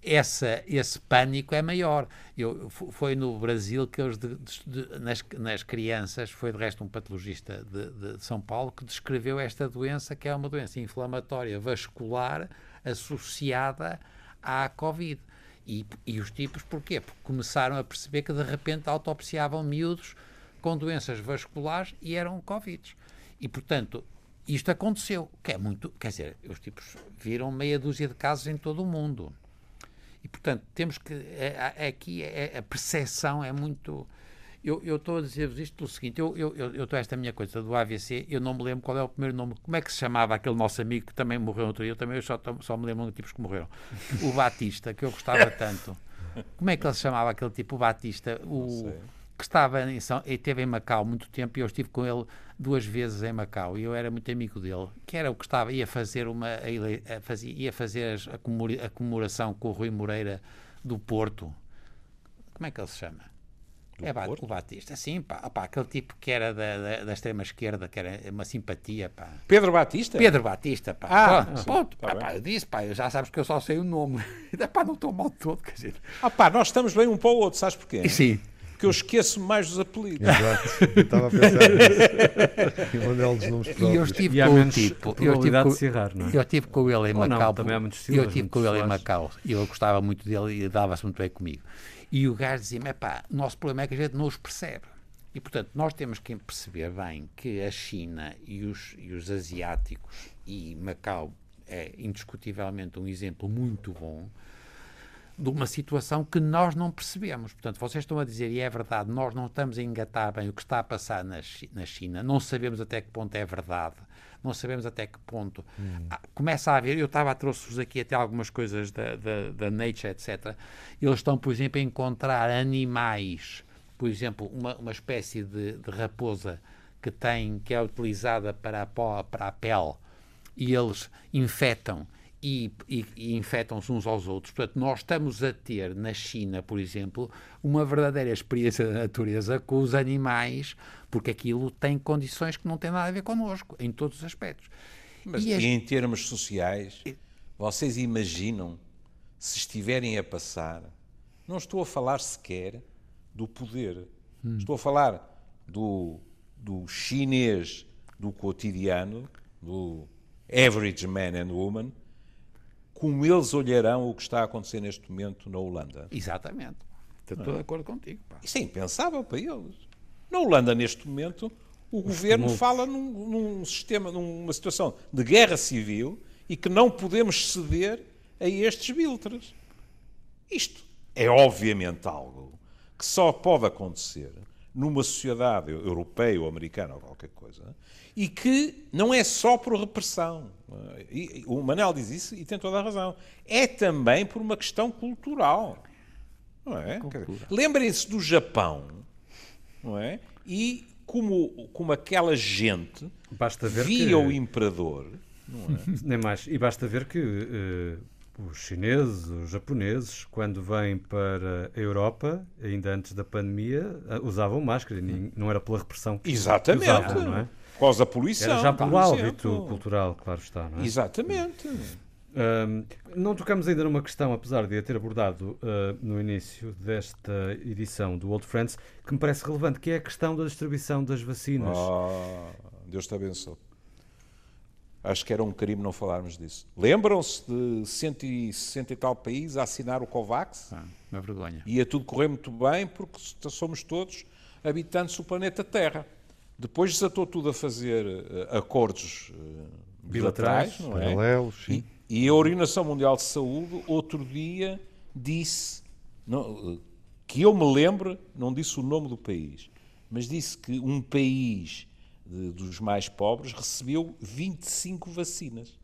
essa, 0.06 0.62
esse 0.68 1.00
pânico 1.00 1.52
é 1.52 1.60
maior. 1.60 2.06
Eu, 2.38 2.70
foi 2.70 3.16
no 3.16 3.36
Brasil 3.38 3.88
que 3.88 4.00
eles, 4.00 4.16
de, 4.16 4.36
de, 4.64 4.98
nas, 5.00 5.24
nas 5.36 5.62
crianças, 5.64 6.30
foi 6.30 6.52
de 6.52 6.58
resto 6.58 6.84
um 6.84 6.88
patologista 6.88 7.64
de, 7.64 7.90
de, 7.90 8.24
São 8.24 8.40
Paulo 8.40 8.70
que 8.70 8.84
descreveu 8.84 9.40
esta 9.40 9.68
doença, 9.68 10.14
que 10.14 10.28
é 10.28 10.34
uma 10.34 10.48
doença 10.48 10.78
inflamatória 10.78 11.58
vascular 11.58 12.48
associada 12.84 13.98
à 14.40 14.68
Covid. 14.68 15.20
E, 15.66 15.84
e 16.06 16.20
os 16.20 16.30
tipos, 16.30 16.62
porquê? 16.62 17.00
Porque 17.00 17.18
começaram 17.24 17.76
a 17.76 17.82
perceber 17.82 18.22
que 18.22 18.32
de 18.32 18.44
repente 18.44 18.88
autopsiavam 18.88 19.64
miúdos 19.64 20.14
com 20.62 20.76
doenças 20.76 21.18
vasculares 21.18 21.96
e 22.00 22.14
eram 22.14 22.40
Covid. 22.40 22.96
E, 23.40 23.48
portanto, 23.48 24.04
isto 24.46 24.70
aconteceu, 24.70 25.28
que 25.42 25.50
é 25.50 25.58
muito, 25.58 25.90
quer 25.98 26.08
dizer, 26.08 26.36
os 26.48 26.60
tipos 26.60 26.96
viram 27.18 27.50
meia 27.50 27.76
dúzia 27.80 28.06
de 28.06 28.14
casos 28.14 28.46
em 28.46 28.56
todo 28.56 28.84
o 28.84 28.86
mundo. 28.86 29.32
E, 30.26 30.28
portanto, 30.28 30.64
temos 30.74 30.98
que, 30.98 31.14
é, 31.14 31.72
é, 31.76 31.86
aqui 31.86 32.20
é, 32.20 32.58
a 32.58 32.62
percepção 32.62 33.44
é 33.44 33.52
muito... 33.52 34.04
Eu, 34.64 34.82
eu 34.82 34.96
estou 34.96 35.18
a 35.18 35.20
dizer-vos 35.20 35.56
isto 35.60 35.76
pelo 35.76 35.88
seguinte, 35.88 36.20
eu, 36.20 36.36
eu, 36.36 36.56
eu, 36.56 36.82
estou 36.82 36.98
esta 36.98 37.16
minha 37.16 37.32
coisa 37.32 37.62
do 37.62 37.72
AVC, 37.72 38.26
eu 38.28 38.40
não 38.40 38.52
me 38.52 38.64
lembro 38.64 38.82
qual 38.82 38.98
é 38.98 39.02
o 39.02 39.08
primeiro 39.08 39.36
nome, 39.36 39.54
como 39.62 39.76
é 39.76 39.80
que 39.80 39.92
se 39.92 39.98
chamava 39.98 40.34
aquele 40.34 40.56
nosso 40.56 40.82
amigo 40.82 41.06
que 41.06 41.14
também 41.14 41.38
morreu 41.38 41.68
outro 41.68 41.84
dia, 41.84 41.92
eu 41.92 41.96
também 41.96 42.20
só, 42.20 42.40
só 42.60 42.76
me 42.76 42.86
lembro 42.86 43.06
de 43.06 43.12
tipos 43.12 43.30
que 43.30 43.40
morreram. 43.40 43.68
O 44.24 44.32
Batista, 44.32 44.92
que 44.92 45.04
eu 45.04 45.12
gostava 45.12 45.48
tanto. 45.52 45.96
Como 46.56 46.68
é 46.68 46.76
que 46.76 46.84
ele 46.84 46.94
se 46.94 47.00
chamava 47.00 47.30
aquele 47.30 47.52
tipo, 47.52 47.76
o 47.76 47.78
Batista? 47.78 48.40
O, 48.44 48.92
que 49.36 49.44
estava 49.44 49.82
em 49.90 50.00
São, 50.00 50.22
e 50.24 50.34
esteve 50.34 50.62
em 50.62 50.66
Macau 50.66 51.04
muito 51.04 51.28
tempo 51.28 51.58
e 51.58 51.62
eu 51.62 51.66
estive 51.66 51.88
com 51.88 52.06
ele 52.06 52.24
duas 52.58 52.84
vezes 52.84 53.22
em 53.22 53.32
Macau 53.32 53.76
e 53.76 53.82
eu 53.82 53.94
era 53.94 54.10
muito 54.10 54.30
amigo 54.30 54.58
dele, 54.58 54.88
que 55.04 55.16
era 55.16 55.30
o 55.30 55.34
que 55.34 55.44
estava, 55.44 55.72
ia 55.72 55.86
fazer 55.86 56.26
uma 56.26 56.48
a, 56.54 57.20
fazia, 57.20 57.52
ia 57.52 57.72
fazer 57.72 58.18
a 58.82 58.88
comemoração 58.88 59.52
com 59.52 59.68
o 59.68 59.72
Rui 59.72 59.90
Moreira 59.90 60.40
do 60.82 60.98
Porto. 60.98 61.52
Como 62.54 62.66
é 62.66 62.70
que 62.70 62.80
ele 62.80 62.88
se 62.88 62.96
chama? 62.96 63.36
Do 63.98 64.06
é 64.06 64.12
Porto? 64.12 64.44
o 64.44 64.46
Batista, 64.46 64.94
sim, 64.94 65.22
pá, 65.22 65.36
pá, 65.48 65.64
aquele 65.64 65.86
tipo 65.86 66.14
que 66.20 66.30
era 66.30 66.52
da, 66.52 66.76
da, 66.76 67.04
da, 67.04 67.12
extrema 67.14 67.42
esquerda, 67.42 67.88
que 67.88 67.98
era 67.98 68.20
uma 68.30 68.44
simpatia, 68.44 69.08
pá. 69.08 69.28
Pedro 69.48 69.72
Batista? 69.72 70.18
Pedro 70.18 70.42
Batista, 70.42 70.92
pá. 70.92 71.08
Ah, 71.10 71.44
pá, 71.46 71.62
ponto, 71.64 71.96
tá 71.96 72.08
pá, 72.08 72.16
pá, 72.16 72.34
eu 72.34 72.40
disse, 72.42 72.66
pá, 72.66 72.86
já 72.88 73.08
sabes 73.08 73.30
que 73.30 73.40
eu 73.40 73.44
só 73.44 73.58
sei 73.58 73.78
o 73.78 73.84
nome. 73.84 74.22
pá, 74.72 74.84
não 74.84 74.94
estou 74.94 75.12
mal 75.12 75.30
todo, 75.30 75.62
quer 75.62 75.72
dizer. 75.72 75.94
Ah, 76.20 76.28
pá, 76.28 76.50
nós 76.50 76.68
estamos 76.68 76.94
bem 76.94 77.06
um 77.06 77.16
para 77.16 77.30
o 77.30 77.36
outro, 77.36 77.58
sabes 77.58 77.76
porquê? 77.76 78.06
Sim 78.08 78.38
porque 78.76 78.84
eu 78.84 78.90
esqueço 78.90 79.40
mais 79.40 79.70
dos 79.70 79.78
apelidos. 79.78 80.28
Exato, 80.28 80.84
eu 80.94 81.02
estava 81.02 81.26
a 81.28 81.30
pensar 81.30 81.70
nisso. 81.70 83.08
Onde 83.08 83.22
é 83.22 83.34
dos 83.34 83.50
nomes 83.50 83.68
próprios. 83.68 83.90
E 83.90 83.94
eu 83.94 84.04
estive 84.04 84.42
com 84.42 84.60
o 84.60 84.68
tipo. 84.68 85.16
Eu 85.18 85.34
estive 85.34 85.62
com, 85.62 85.68
de 85.70 85.84
errar, 85.86 86.14
não 86.14 86.26
é? 86.26 86.36
eu 86.36 86.40
estive 86.42 86.66
com 86.66 86.90
ele 86.90 87.10
em 87.10 87.14
Ou 87.14 87.20
Macau. 87.20 87.38
Não, 87.38 87.54
também 87.54 87.74
há 87.74 87.80
muitos 87.80 88.06
eu 88.10 88.24
estive 88.24 88.48
com 88.50 88.66
ele 88.66 88.78
em 88.80 88.86
Macau 88.86 89.30
e 89.42 89.52
eu 89.52 89.66
gostava 89.66 90.02
muito 90.02 90.26
dele 90.26 90.64
e 90.64 90.68
dava-se 90.68 91.04
muito 91.04 91.16
bem 91.16 91.30
comigo. 91.30 91.62
E 92.12 92.28
o 92.28 92.34
gajo 92.34 92.62
dizia-me: 92.62 92.92
pá, 92.92 93.24
o 93.30 93.36
nosso 93.36 93.56
problema 93.56 93.82
é 93.82 93.86
que 93.86 93.94
a 93.94 93.96
gente 93.96 94.14
não 94.14 94.26
os 94.26 94.36
percebe. 94.36 94.84
E, 95.34 95.40
portanto, 95.40 95.70
nós 95.74 95.94
temos 95.94 96.18
que 96.18 96.36
perceber 96.36 96.90
bem 96.90 97.30
que 97.34 97.62
a 97.62 97.70
China 97.70 98.34
e 98.46 98.64
os, 98.64 98.94
e 98.98 99.12
os 99.12 99.30
asiáticos, 99.30 100.30
e 100.46 100.74
Macau 100.76 101.32
é 101.66 101.92
indiscutivelmente 101.98 102.98
um 102.98 103.08
exemplo 103.08 103.48
muito 103.48 103.92
bom, 103.92 104.28
de 105.38 105.50
uma 105.50 105.66
situação 105.66 106.24
que 106.24 106.40
nós 106.40 106.74
não 106.74 106.90
percebemos. 106.90 107.52
Portanto, 107.52 107.78
vocês 107.78 108.02
estão 108.02 108.18
a 108.18 108.24
dizer, 108.24 108.50
e 108.50 108.60
é 108.60 108.70
verdade, 108.70 109.10
nós 109.10 109.34
não 109.34 109.46
estamos 109.46 109.78
a 109.78 109.82
engatar 109.82 110.32
bem 110.32 110.48
o 110.48 110.52
que 110.52 110.62
está 110.62 110.78
a 110.78 110.84
passar 110.84 111.22
na, 111.22 111.40
na 111.72 111.84
China, 111.84 112.22
não 112.22 112.40
sabemos 112.40 112.80
até 112.80 113.00
que 113.02 113.10
ponto 113.10 113.34
é 113.34 113.44
verdade, 113.44 113.96
não 114.42 114.54
sabemos 114.54 114.86
até 114.86 115.06
que 115.06 115.18
ponto. 115.20 115.64
Hum. 115.78 116.08
Começa 116.34 116.72
a 116.72 116.76
haver, 116.76 116.96
eu 116.96 117.06
estava 117.06 117.30
a 117.30 117.34
trouxe-vos 117.34 117.78
aqui 117.78 118.00
até 118.00 118.14
algumas 118.14 118.48
coisas 118.48 118.90
da, 118.90 119.16
da, 119.16 119.50
da, 119.52 119.70
Nature, 119.70 120.08
etc. 120.08 120.56
Eles 121.02 121.16
estão, 121.16 121.36
por 121.36 121.52
exemplo, 121.52 121.78
a 121.78 121.82
encontrar 121.82 122.48
animais, 122.50 123.62
por 123.98 124.08
exemplo, 124.08 124.46
uma, 124.46 124.76
uma 124.76 124.92
espécie 124.92 125.42
de, 125.42 125.72
de 125.72 125.90
raposa 125.90 126.60
que 127.02 127.10
tem, 127.10 127.58
que 127.58 127.74
é 127.74 127.82
utilizada 127.82 128.54
para 128.54 128.82
a, 128.82 128.86
para 128.86 129.48
a 129.48 129.52
pele, 129.52 129.94
e 130.56 130.74
eles 130.74 131.10
infectam 131.32 132.06
e, 132.48 132.70
e, 132.88 133.04
e 133.16 133.34
infectam-se 133.34 133.90
uns 133.90 134.06
aos 134.06 134.28
outros. 134.28 134.54
Portanto, 134.54 134.78
nós 134.78 135.00
estamos 135.00 135.42
a 135.42 135.52
ter 135.52 135.96
na 135.96 136.14
China, 136.14 136.62
por 136.62 136.78
exemplo, 136.78 137.28
uma 137.60 137.84
verdadeira 137.84 138.30
experiência 138.30 138.86
da 138.86 138.92
natureza 138.92 139.58
com 139.58 139.80
os 139.80 139.96
animais, 139.96 140.76
porque 141.10 141.32
aquilo 141.32 141.72
tem 141.72 141.98
condições 141.98 142.56
que 142.56 142.68
não 142.68 142.78
têm 142.78 142.92
nada 142.92 143.08
a 143.08 143.10
ver 143.10 143.22
connosco, 143.22 143.74
em 143.80 143.90
todos 143.90 144.18
os 144.18 144.24
aspectos. 144.24 144.68
Mas 145.24 145.44
e, 145.44 145.54
as... 145.54 145.60
em 145.60 145.80
termos 145.80 146.28
sociais, 146.28 147.02
vocês 147.58 147.96
imaginam 147.96 148.78
se 149.40 149.58
estiverem 149.58 150.16
a 150.16 150.22
passar, 150.22 150.84
não 151.48 151.56
estou 151.56 151.82
a 151.82 151.86
falar 151.86 152.20
sequer 152.20 152.80
do 153.34 153.48
poder, 153.48 154.06
hum. 154.44 154.56
estou 154.56 154.76
a 154.76 154.78
falar 154.78 155.36
do, 155.66 156.20
do 156.56 156.86
chinês 156.86 157.84
do 158.20 158.30
cotidiano, 158.30 159.28
do 159.60 160.06
average 160.48 161.08
man 161.08 161.34
and 161.34 161.52
woman, 161.52 161.92
como 162.98 163.24
eles 163.24 163.52
olharão 163.54 164.08
o 164.08 164.14
que 164.14 164.22
está 164.22 164.40
a 164.40 164.44
acontecer 164.44 164.80
neste 164.80 165.10
momento 165.10 165.48
na 165.50 165.58
Holanda. 165.58 166.08
Exatamente. 166.10 166.76
Estou 167.28 167.54
de 167.54 167.60
acordo 167.60 167.84
contigo. 167.84 168.20
Pá. 168.28 168.36
Isso 168.42 168.56
é 168.58 168.60
impensável 168.60 169.22
para 169.24 169.38
eles. 169.38 169.74
Na 170.30 170.38
Holanda, 170.38 170.74
neste 170.74 171.06
momento, 171.06 171.50
o 171.90 171.98
Os 171.98 172.04
governo 172.04 172.48
fala 172.48 172.86
num, 172.86 173.28
num, 173.28 173.64
sistema, 173.64 174.10
numa 174.10 174.52
situação 174.52 174.94
de 175.12 175.24
guerra 175.24 175.56
civil 175.56 176.20
e 176.48 176.56
que 176.56 176.68
não 176.68 176.90
podemos 176.90 177.52
ceder 177.52 178.02
a 178.38 178.48
estes 178.48 178.94
biltres. 178.94 179.54
Isto 180.50 180.84
é 181.14 181.28
obviamente 181.28 182.06
algo 182.06 182.58
que 182.96 183.04
só 183.04 183.32
pode 183.32 183.66
acontecer 183.66 184.32
numa 184.76 185.02
sociedade 185.02 185.72
europeia 185.72 186.38
ou 186.38 186.46
americana 186.46 186.94
ou 186.94 187.00
qualquer 187.00 187.30
coisa 187.30 187.74
e 188.14 188.28
que 188.28 188.86
não 188.92 189.12
é 189.12 189.24
só 189.24 189.56
por 189.56 189.74
repressão. 189.74 190.50
E, 191.10 191.42
o 191.46 191.62
Manel 191.62 191.94
diz 191.94 192.10
isso 192.10 192.34
e 192.34 192.44
tem 192.44 192.58
toda 192.58 192.78
a 192.78 192.82
razão. 192.82 193.16
É 193.46 193.66
também 193.66 194.26
por 194.26 194.42
uma 194.42 194.56
questão 194.56 194.90
cultural. 194.90 195.82
Não 196.64 196.76
é? 196.78 197.00
Lembrem-se 197.50 198.08
do 198.08 198.20
Japão, 198.20 198.88
não 199.82 199.98
é? 199.98 200.20
E 200.46 200.86
como, 201.06 201.68
como 201.72 201.92
aquela 201.92 202.36
gente 202.36 203.10
via 203.62 204.06
que... 204.08 204.14
o 204.14 204.30
imperador. 204.30 205.06
Não 205.48 205.76
é? 205.76 205.80
Nem 206.04 206.18
mais. 206.18 206.46
E 206.46 206.58
basta 206.58 206.86
ver 206.86 207.06
que 207.06 207.18
uh, 207.18 207.98
os 208.38 208.58
chineses, 208.58 209.26
os 209.28 209.50
japoneses, 209.50 210.24
quando 210.30 210.62
vêm 210.62 210.98
para 210.98 211.70
a 211.74 211.80
Europa, 211.80 212.46
ainda 212.62 212.94
antes 212.94 213.12
da 213.12 213.24
pandemia, 213.24 213.98
usavam 214.22 214.60
máscara. 214.60 215.00
E 215.00 215.32
não 215.36 215.50
era 215.50 215.60
pela 215.60 215.78
repressão 215.78 216.18
que 216.18 216.30
Exatamente. 216.30 216.84
usavam, 216.84 217.22
não 217.22 217.38
é? 217.38 217.48
Por 217.74 217.80
causa 217.80 217.98
da 218.00 218.06
poluição. 218.06 218.52
Era 218.52 218.62
já 218.62 218.72
pelo 218.72 218.96
hábito 218.96 219.66
cultural, 219.68 220.14
claro 220.14 220.40
está, 220.40 220.68
não 220.68 220.80
é? 220.80 220.86
Exatamente. 220.86 221.68
Um, 222.36 222.84
não 223.14 223.34
tocamos 223.34 223.66
ainda 223.66 223.82
numa 223.82 224.02
questão, 224.02 224.34
apesar 224.34 224.66
de 224.66 224.76
a 224.76 224.82
ter 224.82 224.94
abordado 224.94 225.58
uh, 225.62 225.96
no 226.02 226.20
início 226.20 226.72
desta 226.78 227.58
edição 227.64 228.18
do 228.18 228.30
Old 228.30 228.44
Friends, 228.44 228.78
que 229.06 229.12
me 229.14 229.18
parece 229.18 229.42
relevante, 229.44 229.80
que 229.80 229.90
é 229.90 229.96
a 229.96 230.00
questão 230.00 230.36
da 230.36 230.44
distribuição 230.44 231.02
das 231.02 231.22
vacinas. 231.22 231.74
Ah, 231.74 232.50
Deus 232.86 233.06
te 233.06 233.14
abençoe. 233.14 233.56
Acho 235.06 235.24
que 235.24 235.32
era 235.32 235.42
um 235.42 235.52
crime 235.52 235.80
não 235.80 235.92
falarmos 235.92 236.36
disso. 236.36 236.66
Lembram-se 236.76 237.44
de 237.46 237.86
160 237.86 238.92
e 238.92 238.96
tal 238.96 239.14
países 239.14 239.56
a 239.56 239.62
assinar 239.62 240.02
o 240.02 240.06
COVAX? 240.06 240.72
Ah, 240.72 240.82
uma 241.12 241.20
vergonha. 241.20 241.62
Ia 241.64 241.86
tudo 241.86 242.04
correr 242.04 242.26
muito 242.26 242.50
bem 242.50 242.88
porque 242.88 243.20
somos 243.48 243.84
todos 243.84 244.26
habitantes 244.64 245.16
do 245.16 245.22
planeta 245.22 245.62
Terra. 245.62 246.04
Depois 246.58 246.92
desatou 246.92 247.24
tudo 247.24 247.50
a 247.50 247.54
fazer 247.54 248.04
uh, 248.04 248.56
acordos 248.56 249.30
uh, 249.30 249.68
bilaterais, 250.02 250.80
não 250.80 250.98
é? 250.98 251.14
paralelos, 251.14 251.54
sim. 251.66 251.84
E, 252.08 252.24
e, 252.24 252.28
a 252.28 252.34
Organização 252.34 252.82
Mundial 252.82 253.14
de 253.14 253.22
Saúde, 253.22 253.84
outro 253.86 254.24
dia, 254.24 254.80
disse, 255.14 255.82
não, 256.26 256.72
uh, 256.72 256.80
que 257.28 257.42
eu 257.42 257.54
me 257.54 257.72
lembro, 257.72 258.18
não 258.34 258.52
disse 258.52 258.80
o 258.80 258.82
nome 258.82 259.08
do 259.08 259.16
país, 259.16 259.70
mas 260.10 260.26
disse 260.26 260.58
que 260.58 260.80
um 260.80 261.00
país 261.00 261.86
de, 262.26 262.50
dos 262.50 262.80
mais 262.80 263.08
pobres 263.08 263.52
recebeu 263.52 264.14
25 264.20 265.10
vacinas. 265.10 265.78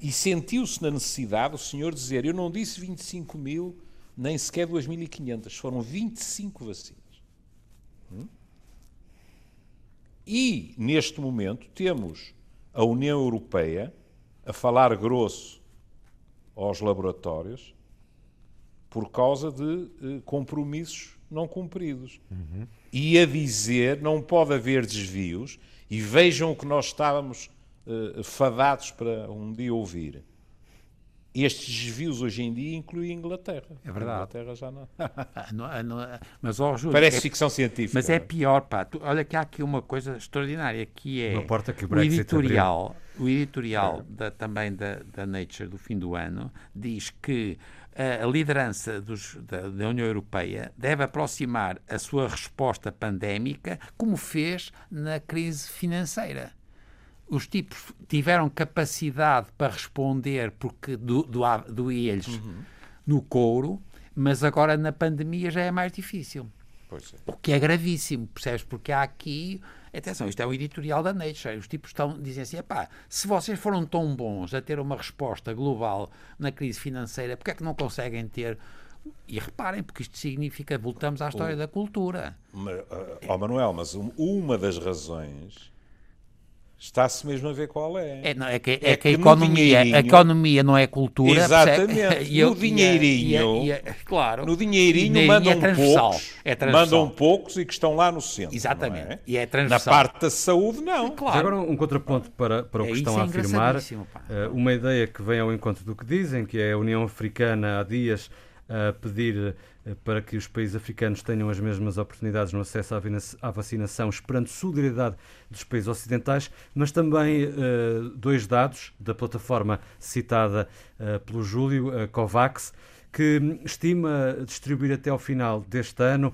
E 0.00 0.10
sentiu-se 0.10 0.82
na 0.82 0.90
necessidade 0.90 1.54
o 1.54 1.58
senhor 1.58 1.94
dizer: 1.94 2.24
Eu 2.24 2.32
não 2.32 2.50
disse 2.50 2.80
25 2.80 3.36
mil, 3.36 3.76
nem 4.16 4.36
sequer 4.38 4.66
2.500, 4.66 5.56
foram 5.58 5.82
25 5.82 6.64
vacinas. 6.64 7.00
Hum? 8.10 8.26
E, 10.26 10.74
neste 10.78 11.20
momento, 11.20 11.68
temos 11.74 12.34
a 12.72 12.84
União 12.84 13.20
Europeia 13.20 13.92
a 14.44 14.52
falar 14.52 14.96
grosso 14.96 15.60
aos 16.54 16.80
laboratórios 16.80 17.74
por 18.88 19.10
causa 19.10 19.50
de 19.50 19.90
eh, 20.02 20.20
compromissos 20.24 21.19
não 21.30 21.46
cumpridos. 21.46 22.20
Uhum. 22.30 22.66
E 22.92 23.18
a 23.18 23.26
dizer 23.26 24.00
não 24.00 24.20
pode 24.20 24.52
haver 24.52 24.84
desvios, 24.84 25.58
e 25.90 26.00
vejam 26.00 26.52
o 26.52 26.56
que 26.56 26.66
nós 26.66 26.86
estávamos 26.86 27.50
eh, 27.86 28.22
fadados 28.22 28.92
para 28.92 29.30
um 29.30 29.52
dia 29.52 29.74
ouvir. 29.74 30.22
Estes 31.34 31.66
desvios 31.66 32.22
hoje 32.22 32.42
em 32.42 32.52
dia 32.52 32.76
incluem 32.76 33.10
a 33.10 33.14
Inglaterra. 33.14 33.76
É 33.84 33.90
verdade. 33.90 34.36
A 34.36 34.42
Inglaterra 34.42 34.54
já 34.54 34.70
não. 34.70 34.88
Não, 35.52 35.82
não 35.82 36.18
mas, 36.42 36.58
oh, 36.58 36.76
Júlio, 36.76 36.92
Parece 36.92 37.18
é, 37.18 37.20
ficção 37.20 37.48
científica. 37.48 37.92
Mas 37.94 38.10
é 38.10 38.18
pior, 38.18 38.62
pá. 38.62 38.84
Tu, 38.84 39.00
olha 39.02 39.24
que 39.24 39.36
há 39.36 39.40
aqui 39.40 39.62
uma 39.62 39.80
coisa 39.80 40.16
extraordinária 40.16 40.84
que 40.86 41.22
é 41.22 41.34
que 41.72 41.84
o, 41.84 41.88
o 41.88 42.00
editorial, 42.00 42.96
o 43.18 43.28
editorial 43.28 44.02
da, 44.08 44.30
também 44.30 44.74
da, 44.74 45.00
da 45.12 45.24
Nature 45.24 45.68
do 45.68 45.78
fim 45.78 45.96
do 45.96 46.16
ano 46.16 46.52
diz 46.74 47.10
que 47.10 47.56
a, 48.22 48.26
liderança 48.26 49.00
dos, 49.00 49.36
da, 49.42 49.68
da, 49.68 49.88
União 49.88 50.06
Europeia 50.06 50.72
deve 50.76 51.04
aproximar 51.04 51.80
a 51.88 51.98
sua 51.98 52.28
resposta 52.28 52.90
pandémica 52.90 53.78
como 53.96 54.16
fez 54.16 54.72
na 54.90 55.20
crise 55.20 55.68
financeira. 55.68 56.52
Os 57.28 57.46
tipos 57.46 57.92
tiveram 58.08 58.48
capacidade 58.48 59.48
para 59.56 59.72
responder 59.72 60.50
porque 60.52 60.96
do, 60.96 61.22
do, 61.22 61.40
uhum. 61.40 62.62
no 63.06 63.22
couro, 63.22 63.80
mas 64.14 64.42
agora 64.42 64.76
na 64.76 64.92
pandemia 64.92 65.50
já 65.50 65.60
é 65.60 65.70
mais 65.70 65.92
difícil. 65.92 66.50
É. 66.90 66.96
O 67.26 67.32
que 67.34 67.52
é 67.52 67.58
gravíssimo, 67.58 68.26
percebes? 68.26 68.64
Porque 68.64 68.90
há 68.90 69.02
aqui 69.02 69.60
Atenção, 69.92 70.28
isto 70.28 70.40
é 70.40 70.46
o 70.46 70.54
editorial 70.54 71.02
da 71.02 71.12
Nature. 71.12 71.56
Os 71.56 71.66
tipos 71.66 71.90
estão, 71.90 72.20
dizem 72.20 72.42
assim: 72.42 72.56
se 73.08 73.26
vocês 73.26 73.58
foram 73.58 73.84
tão 73.84 74.14
bons 74.14 74.54
a 74.54 74.62
ter 74.62 74.78
uma 74.78 74.96
resposta 74.96 75.52
global 75.52 76.10
na 76.38 76.52
crise 76.52 76.78
financeira, 76.78 77.36
porque 77.36 77.50
é 77.50 77.54
que 77.54 77.64
não 77.64 77.74
conseguem 77.74 78.26
ter. 78.28 78.56
E 79.26 79.38
reparem, 79.38 79.82
porque 79.82 80.02
isto 80.02 80.16
significa, 80.18 80.76
voltamos 80.76 81.22
à 81.22 81.28
história 81.28 81.54
o, 81.54 81.58
da 81.58 81.66
cultura. 81.66 82.36
Mas, 82.52 82.84
oh 83.26 83.38
Manuel, 83.38 83.72
mas 83.72 83.94
uma 83.94 84.58
das 84.58 84.76
razões 84.76 85.69
Está-se 86.80 87.26
mesmo 87.26 87.50
a 87.50 87.52
ver 87.52 87.68
qual 87.68 87.98
é. 87.98 88.20
É, 88.22 88.34
não, 88.34 88.46
é 88.46 88.58
que, 88.58 88.70
é, 88.70 88.92
é 88.92 88.96
que, 88.96 89.08
a, 89.08 89.10
economia, 89.10 89.80
a 89.80 89.98
economia 89.98 90.62
não 90.62 90.78
é 90.78 90.86
cultura. 90.86 91.38
Exatamente. 91.38 91.90
E, 92.30 92.42
no 92.42 92.54
dinheirinho. 92.54 93.64
E, 93.64 93.70
e, 93.70 93.80
claro. 94.06 94.46
No 94.46 94.56
dinheirinho, 94.56 95.12
dinheirinho 95.12 95.28
mandam 95.28 95.52
é 95.52 95.74
poucos. 95.74 96.34
É 96.42 96.66
mandam 96.72 97.10
poucos 97.10 97.56
e 97.58 97.66
que 97.66 97.72
estão 97.74 97.94
lá 97.94 98.10
no 98.10 98.20
centro. 98.22 98.56
Exatamente. 98.56 99.12
É? 99.12 99.18
E 99.26 99.36
é 99.36 99.44
transversal. 99.44 99.92
Na 99.92 100.00
parte 100.00 100.20
da 100.22 100.30
saúde, 100.30 100.80
não. 100.80 101.10
Claro. 101.10 101.38
agora 101.38 101.56
um 101.56 101.76
contraponto 101.76 102.30
para, 102.30 102.62
para 102.62 102.82
o 102.82 102.86
que 102.86 102.92
é, 102.92 102.94
estão 102.94 103.18
a 103.18 103.24
afirmar. 103.24 103.76
Uh, 103.76 104.54
uma 104.54 104.72
ideia 104.72 105.06
que 105.06 105.20
vem 105.20 105.38
ao 105.38 105.52
encontro 105.52 105.84
do 105.84 105.94
que 105.94 106.04
dizem, 106.04 106.46
que 106.46 106.58
é 106.58 106.72
a 106.72 106.78
União 106.78 107.02
Africana 107.02 107.80
há 107.80 107.82
dias 107.82 108.30
a 108.70 108.92
pedir 108.92 109.36
eh, 109.36 109.54
para 110.04 110.22
que 110.22 110.36
os 110.36 110.46
países 110.46 110.76
africanos 110.76 111.22
tenham 111.22 111.48
as 111.48 111.58
mesmas 111.60 111.96
oportunidades 111.98 112.52
no 112.52 112.60
acesso 112.60 112.94
à 113.40 113.50
vacinação, 113.50 114.08
esperando 114.08 114.48
solidariedade 114.48 115.16
dos 115.50 115.64
países 115.64 115.88
ocidentais, 115.88 116.50
mas 116.74 116.92
também 116.92 117.46
uh, 117.46 118.10
dois 118.16 118.46
dados 118.46 118.92
da 118.98 119.14
plataforma 119.14 119.80
citada 119.98 120.68
uh, 120.98 121.20
pelo 121.20 121.42
Júlio, 121.42 121.98
a 121.98 122.08
COVAX, 122.08 122.72
que 123.12 123.60
estima 123.64 124.36
distribuir 124.46 124.92
até 124.92 125.10
ao 125.10 125.18
final 125.18 125.64
deste 125.68 126.00
ano 126.02 126.32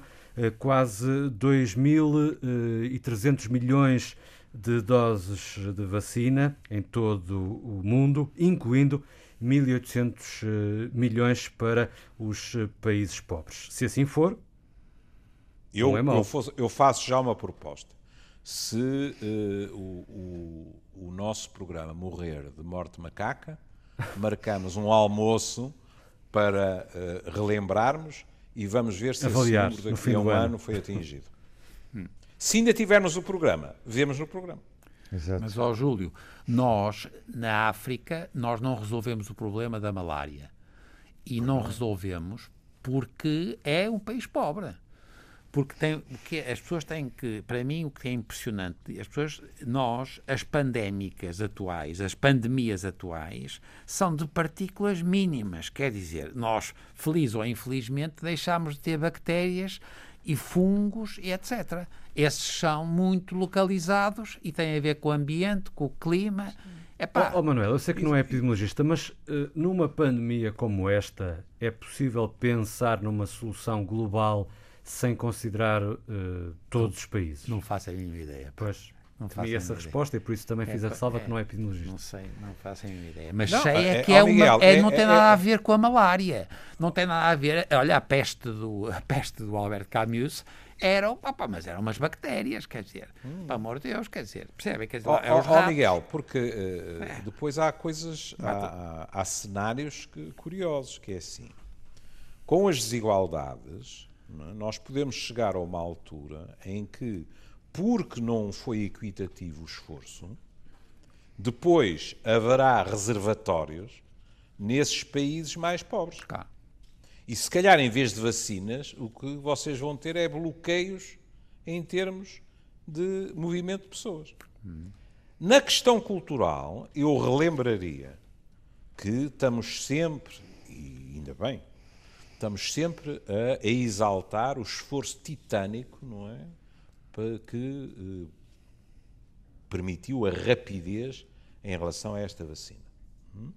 quase 0.59 1.31
2.300 1.31 3.49
milhões 3.49 4.15
de 4.57 4.81
doses 4.81 5.59
de 5.75 5.85
vacina 5.85 6.57
em 6.71 6.81
todo 6.81 7.39
o 7.39 7.83
mundo, 7.85 8.31
incluindo 8.39 9.03
1.800 9.43 10.43
eh, 10.43 10.91
milhões 10.93 11.49
para 11.49 11.91
os 12.19 12.55
eh, 12.55 12.69
países 12.81 13.21
pobres. 13.21 13.69
Se 13.71 13.85
assim 13.85 14.07
for, 14.07 14.39
eu, 15.75 15.91
não 15.91 15.99
é 15.99 16.03
mau. 16.03 16.17
Eu, 16.17 16.25
fosse, 16.25 16.53
eu 16.57 16.69
faço 16.69 17.07
já 17.07 17.21
uma 17.21 17.35
proposta. 17.35 17.95
Se 18.43 18.77
uh, 18.79 19.77
o, 19.77 20.81
o, 20.95 21.07
o, 21.09 21.11
nosso 21.11 21.51
programa 21.51 21.93
morrer 21.93 22.51
de 22.57 22.63
morte 22.63 23.01
macaca, 23.01 23.59
marcamos 24.17 24.77
um 24.77 24.91
almoço 24.93 25.75
para 26.31 26.87
uh, 26.95 27.31
relembrarmos 27.31 28.25
e 28.55 28.67
vamos 28.67 28.97
ver 28.99 29.17
se 29.17 29.27
Avaliar, 29.27 29.73
esse 29.73 29.79
número 29.83 29.97
daqui 29.97 30.15
a 30.15 30.19
um 30.21 30.31
ano. 30.31 30.45
ano 30.45 30.59
foi 30.59 30.77
atingido. 30.77 31.27
hum. 31.95 32.07
Se 32.39 32.59
ainda 32.59 32.73
tivermos 32.73 33.17
o 33.17 33.23
programa, 33.23 33.75
vemos 33.85 34.19
no 34.19 34.27
programa. 34.27 34.63
Exato. 35.13 35.43
Mas, 35.43 35.57
ó 35.57 35.73
Júlio, 35.75 36.13
nós, 36.47 37.09
na 37.27 37.69
África, 37.69 38.31
nós 38.35 38.61
não 38.61 38.75
resolvemos 38.75 39.31
o 39.31 39.35
problema 39.35 39.79
da 39.79 39.93
malária. 39.93 40.51
E 41.25 41.41
não 41.41 41.61
resolvemos 41.61 42.51
porque 42.83 43.59
é 43.65 43.91
um 43.91 43.99
país 43.99 44.27
pobre. 44.27 44.75
Porque 45.51 45.75
tem, 45.75 46.03
que 46.27 46.39
as 46.41 46.61
pessoas 46.61 46.85
têm 46.85 47.09
que, 47.09 47.43
para 47.47 47.65
mim, 47.65 47.85
o 47.87 47.91
que 47.91 48.09
é 48.09 48.13
impressionante, 48.13 49.01
as 49.01 49.09
pessoas, 49.09 49.43
nós, 49.67 50.21
as 50.27 50.43
pandémicas 50.43 51.41
atuais, 51.41 52.01
as 52.01 52.15
pandemias 52.15 52.85
atuais, 52.85 53.61
são 53.87 54.15
de 54.15 54.27
partículas 54.27 55.01
mínimas. 55.01 55.71
Quer 55.71 55.91
dizer, 55.91 56.35
nós, 56.35 56.75
feliz 56.95 57.35
ou 57.35 57.45
infelizmente, 57.45 58.17
deixamos 58.23 58.75
de 58.75 58.81
ter 58.81 58.99
bactérias 58.99 59.81
e 60.27 60.35
fungos 60.35 61.19
e 61.23 61.31
etc. 61.31 61.87
Esses 62.15 62.43
são 62.43 62.85
muito 62.85 63.35
localizados 63.35 64.39
e 64.43 64.51
têm 64.51 64.77
a 64.77 64.81
ver 64.81 64.97
com 64.97 65.11
o 65.11 65.13
ambiente, 65.13 65.71
com 65.71 65.85
o 65.87 65.91
clima. 65.91 66.53
Epá, 66.99 67.31
oh, 67.35 67.39
oh 67.39 67.43
Manuel, 67.43 67.71
eu 67.71 67.79
sei 67.79 67.95
que 67.95 68.03
não 68.03 68.17
é 68.17 68.21
epidemiologista, 68.21 68.83
mas 68.83 69.11
uh, 69.11 69.51
numa 69.55 69.89
pandemia 69.89 70.51
como 70.51 70.89
esta, 70.89 71.45
é 71.61 71.71
possível 71.71 72.29
pensar 72.29 73.03
numa 73.03 73.27
solução 73.27 73.85
global 73.85 74.49
sem 74.83 75.15
considerar 75.15 75.83
uh, 75.83 75.99
todos 76.71 76.99
os 76.99 77.07
países? 77.07 77.49
Não 77.49 77.61
faço 77.61 77.91
a 77.91 77.93
mínima 77.93 78.17
ideia. 78.17 78.53
Pois. 78.57 78.96
Não 79.19 79.31
faço 79.31 79.55
essa 79.55 79.75
resposta 79.75 80.17
e 80.19 80.21
por 80.21 80.35
isso 80.35 80.47
também 80.47 80.69
é, 80.69 80.73
fiz 80.73 80.85
a 80.85 80.89
ressalva 80.89 81.17
é, 81.17 81.21
que 81.21 81.31
não 81.31 81.39
é 81.39 81.43
epidemiologista. 81.43 81.91
Não 81.91 81.99
sei, 81.99 82.31
não 82.39 82.55
faço 82.55 82.87
a 82.87 82.91
mínima 82.91 83.11
ideia. 83.11 83.31
Mas 83.33 83.51
não, 83.51 83.63
sei 83.63 83.75
é, 83.75 83.97
é 83.97 84.03
que 84.03 84.13
é, 84.13 84.23
Miguel, 84.23 84.57
uma, 84.57 84.65
é, 84.65 84.83
não 84.83 84.91
tem 84.91 85.01
é, 85.01 85.07
nada 85.07 85.33
a 85.33 85.37
ver 85.37 85.61
com 85.61 85.73
a 85.73 85.79
malária. 85.79 86.47
Não 86.79 86.91
tem 86.91 87.07
nada 87.07 87.31
a 87.31 87.35
ver. 87.35 87.67
Olha, 87.73 87.97
a 87.97 88.01
peste 88.01 88.51
do, 88.51 88.91
a 88.93 89.01
peste 89.01 89.43
do 89.43 89.57
Albert 89.57 89.89
Camus 89.89 90.45
era, 90.79 91.11
opa, 91.11 91.49
mas 91.49 91.67
eram 91.67 91.81
umas 91.81 91.97
bactérias, 91.97 92.67
quer 92.67 92.83
dizer, 92.83 93.09
hum. 93.25 93.47
pelo 93.47 93.55
amor 93.55 93.79
de 93.81 93.91
Deus, 93.91 94.09
quer 94.09 94.23
dizer, 94.23 94.49
percebem? 94.55 94.87
Quer 94.87 94.99
dizer, 94.99 95.09
oh, 95.09 95.17
é 95.17 95.33
oh, 95.33 95.43
oh 95.49 95.67
Miguel, 95.67 96.05
porque 96.11 96.39
uh, 96.39 97.23
depois 97.25 97.59
há 97.59 97.73
coisas, 97.73 98.35
há, 98.39 98.51
há, 98.51 99.21
há 99.21 99.25
cenários 99.25 100.05
que, 100.05 100.33
curiosos, 100.33 100.99
que 100.99 101.13
é 101.13 101.17
assim, 101.17 101.49
com 102.45 102.69
as 102.69 102.77
desigualdades, 102.77 104.11
nós 104.29 104.77
podemos 104.77 105.15
chegar 105.15 105.57
a 105.57 105.61
uma 105.61 105.81
altura 105.81 106.57
em 106.65 106.85
que 106.85 107.27
porque 107.77 108.21
não 108.23 108.51
foi 108.51 108.85
equitativo 108.85 109.63
o 109.63 109.67
esforço, 109.67 110.27
depois 111.39 112.17
haverá 112.25 112.83
reservatórios 112.83 114.03
nesses 114.59 115.05
países 115.05 115.55
mais 115.57 115.83
pobres. 115.83 116.21
Claro. 116.21 116.49
E 117.29 117.37
se 117.37 117.51
calhar, 117.51 117.79
em 117.79 117.91
vez 117.91 118.15
de 118.15 118.21
vacinas, 118.21 118.95
o 118.97 119.11
que 119.11 119.37
vocês 119.37 119.79
vão 119.79 119.95
ter 119.95 120.17
é 120.17 120.27
bloqueios 120.27 121.19
em 121.67 121.83
termos 121.83 122.41
de 122.89 123.33
movimento 123.35 123.83
de 123.83 123.89
pessoas. 123.89 124.35
Hum. 124.65 124.91
Na 125.39 125.61
questão 125.61 126.01
cultural, 126.01 126.89
eu 126.95 127.19
relembraria 127.19 128.19
que 128.97 129.27
estamos 129.27 129.85
sempre, 129.85 130.35
e 130.71 131.17
ainda 131.17 131.35
bem, 131.35 131.63
estamos 132.33 132.73
sempre 132.73 133.21
a, 133.29 133.63
a 133.63 133.69
exaltar 133.69 134.59
o 134.59 134.63
esforço 134.63 135.21
titânico, 135.23 135.99
não 136.07 136.31
é? 136.31 136.47
Que 137.47 137.95
eh, 137.99 138.33
permitiu 139.69 140.27
a 140.27 140.31
rapidez 140.31 141.27
em 141.63 141.77
relação 141.77 142.15
a 142.15 142.21
esta 142.21 142.45
vacina. 142.45 142.81
Hum? 143.35 143.53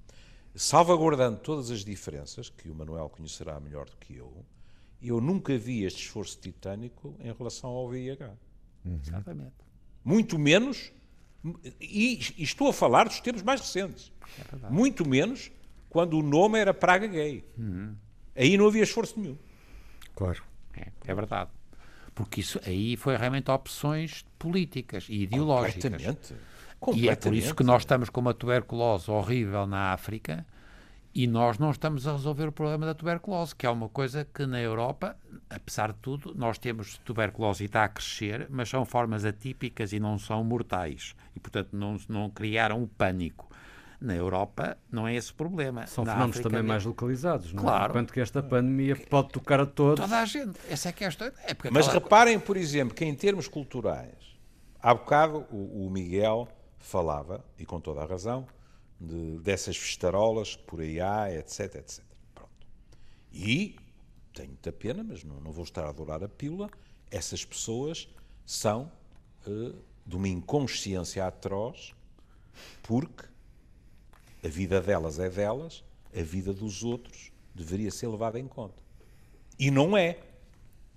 Salvaguardando 0.56 1.40
todas 1.40 1.70
as 1.70 1.86
diferenças, 1.86 2.50
que 2.50 2.70
o 2.70 2.76
Manuel 2.76 3.10
conhecerá 3.10 3.60
melhor 3.60 3.86
do 3.90 3.98
que 3.98 4.16
eu, 4.16 4.46
eu 5.02 5.22
nunca 5.22 5.58
vi 5.58 5.84
este 5.84 6.04
esforço 6.04 6.40
titânico 6.40 7.16
em 7.20 7.32
relação 7.32 7.70
ao 7.70 7.88
VIH. 7.88 8.34
Uhum. 8.84 9.00
Exatamente. 9.06 9.54
Muito 10.04 10.40
menos, 10.40 10.92
e, 11.80 12.20
e, 12.38 12.44
estou 12.44 12.70
a 12.70 12.74
falar 12.74 13.06
dos 13.08 13.20
tempos 13.20 13.44
mais 13.44 13.62
recentes, 13.62 14.12
é 14.64 14.70
muito 14.70 15.08
menos 15.08 15.52
quando 15.90 16.18
o 16.18 16.24
nome 16.24 16.60
era 16.60 16.74
praga 16.74 17.08
gay. 17.08 17.46
Uhum. 17.58 17.96
Aí 18.36 18.58
não 18.58 18.68
havia 18.68 18.84
esforço 18.84 19.20
nenhum. 19.20 19.38
Claro. 20.16 20.44
É, 20.76 20.92
é 21.06 21.16
verdade 21.16 21.52
porque 22.20 22.42
isso 22.42 22.60
aí 22.66 22.98
foi 22.98 23.16
realmente 23.16 23.50
opções 23.50 24.26
políticas 24.38 25.06
e 25.08 25.24
ideológicas. 25.24 25.84
Completamente. 25.84 26.36
Completamente. 26.78 27.06
E 27.06 27.10
é 27.10 27.16
por 27.16 27.34
isso 27.34 27.56
que 27.56 27.64
nós 27.64 27.84
estamos 27.84 28.10
com 28.10 28.20
uma 28.20 28.34
tuberculose 28.34 29.10
horrível 29.10 29.66
na 29.66 29.94
África 29.94 30.46
e 31.16 31.26
nós 31.28 31.58
não 31.58 31.72
estamos 31.72 32.06
a 32.06 32.12
resolver 32.12 32.50
o 32.50 32.52
problema 32.52 32.86
da 32.86 32.94
tuberculose, 32.94 33.56
que 33.56 33.66
é 33.66 33.70
uma 33.70 33.88
coisa 33.88 34.28
que 34.34 34.46
na 34.46 34.60
Europa, 34.60 35.16
apesar 35.50 35.94
de 35.94 36.00
tudo, 36.00 36.34
nós 36.36 36.58
temos 36.58 36.98
tuberculose 37.06 37.64
e 37.64 37.68
está 37.68 37.86
a 37.86 37.88
crescer, 37.88 38.48
mas 38.50 38.68
são 38.68 38.84
formas 38.84 39.24
atípicas 39.24 39.94
e 39.94 40.00
não 40.00 40.20
são 40.20 40.44
mortais. 40.44 41.16
E, 41.34 41.40
portanto, 41.40 41.70
não, 41.72 41.96
não 42.10 42.30
criaram 42.30 42.84
o 42.84 42.88
pânico. 42.88 43.49
Na 44.02 44.16
Europa 44.16 44.78
não 44.90 45.06
é 45.06 45.16
esse 45.16 45.32
o 45.32 45.36
problema. 45.36 45.86
São 45.88 46.06
Na 46.06 46.14
fenómenos 46.14 46.38
África, 46.38 46.50
também 46.50 46.66
mais 46.66 46.86
localizados, 46.86 47.52
não 47.52 47.64
é? 47.64 47.66
claro. 47.66 47.84
é? 47.84 47.90
Enquanto 47.90 48.14
que 48.14 48.22
esta 48.22 48.42
pandemia 48.42 48.96
pode 48.96 49.30
tocar 49.30 49.60
a 49.60 49.66
todos. 49.66 50.00
Toda 50.00 50.20
a 50.20 50.26
gente. 50.26 50.58
Essa 50.70 50.90
é 50.90 50.92
que 50.94 51.04
é 51.04 51.08
a 51.08 51.10
história. 51.10 51.34
É 51.44 51.56
Mas 51.70 51.88
reparem, 51.88 52.40
por 52.40 52.56
exemplo, 52.56 52.96
que 52.96 53.04
em 53.04 53.14
termos 53.14 53.48
culturais, 53.48 54.38
há 54.82 54.94
bocado 54.94 55.46
o, 55.52 55.86
o 55.86 55.90
Miguel 55.90 56.48
falava, 56.78 57.44
e 57.58 57.66
com 57.66 57.80
toda 57.80 58.02
a 58.02 58.06
razão, 58.06 58.48
de, 59.00 59.38
dessas 59.40 59.78
festarolas 59.78 60.56
que 60.56 60.64
por 60.64 60.82
aí 60.82 61.00
há, 61.00 61.32
etc, 61.34 61.76
etc. 61.76 62.04
Pronto. 62.34 62.52
E, 63.32 63.76
tenho 64.34 64.50
muita 64.50 64.72
pena, 64.72 65.04
mas 65.04 65.24
não, 65.24 65.40
não 65.40 65.52
vou 65.52 65.64
estar 65.64 65.86
a 65.86 65.90
adorar 65.90 66.24
a 66.24 66.30
pílula, 66.30 66.70
essas 67.12 67.46
pessoas 67.46 68.08
são 68.46 68.92
uh, 69.46 69.76
de 70.06 70.16
uma 70.16 70.28
inconsciência 70.28 71.26
atroz, 71.26 71.94
porque 72.82 73.26
a 74.44 74.48
vida 74.48 74.82
delas 74.82 75.20
é 75.20 75.30
delas, 75.30 75.84
a 76.16 76.22
vida 76.22 76.54
dos 76.54 76.84
outros 76.84 77.32
deveria 77.54 77.92
ser 77.92 78.08
levado 78.08 78.38
em 78.38 78.48
conta. 78.48 78.82
E 79.58 79.70
não 79.70 79.98
é. 79.98 80.20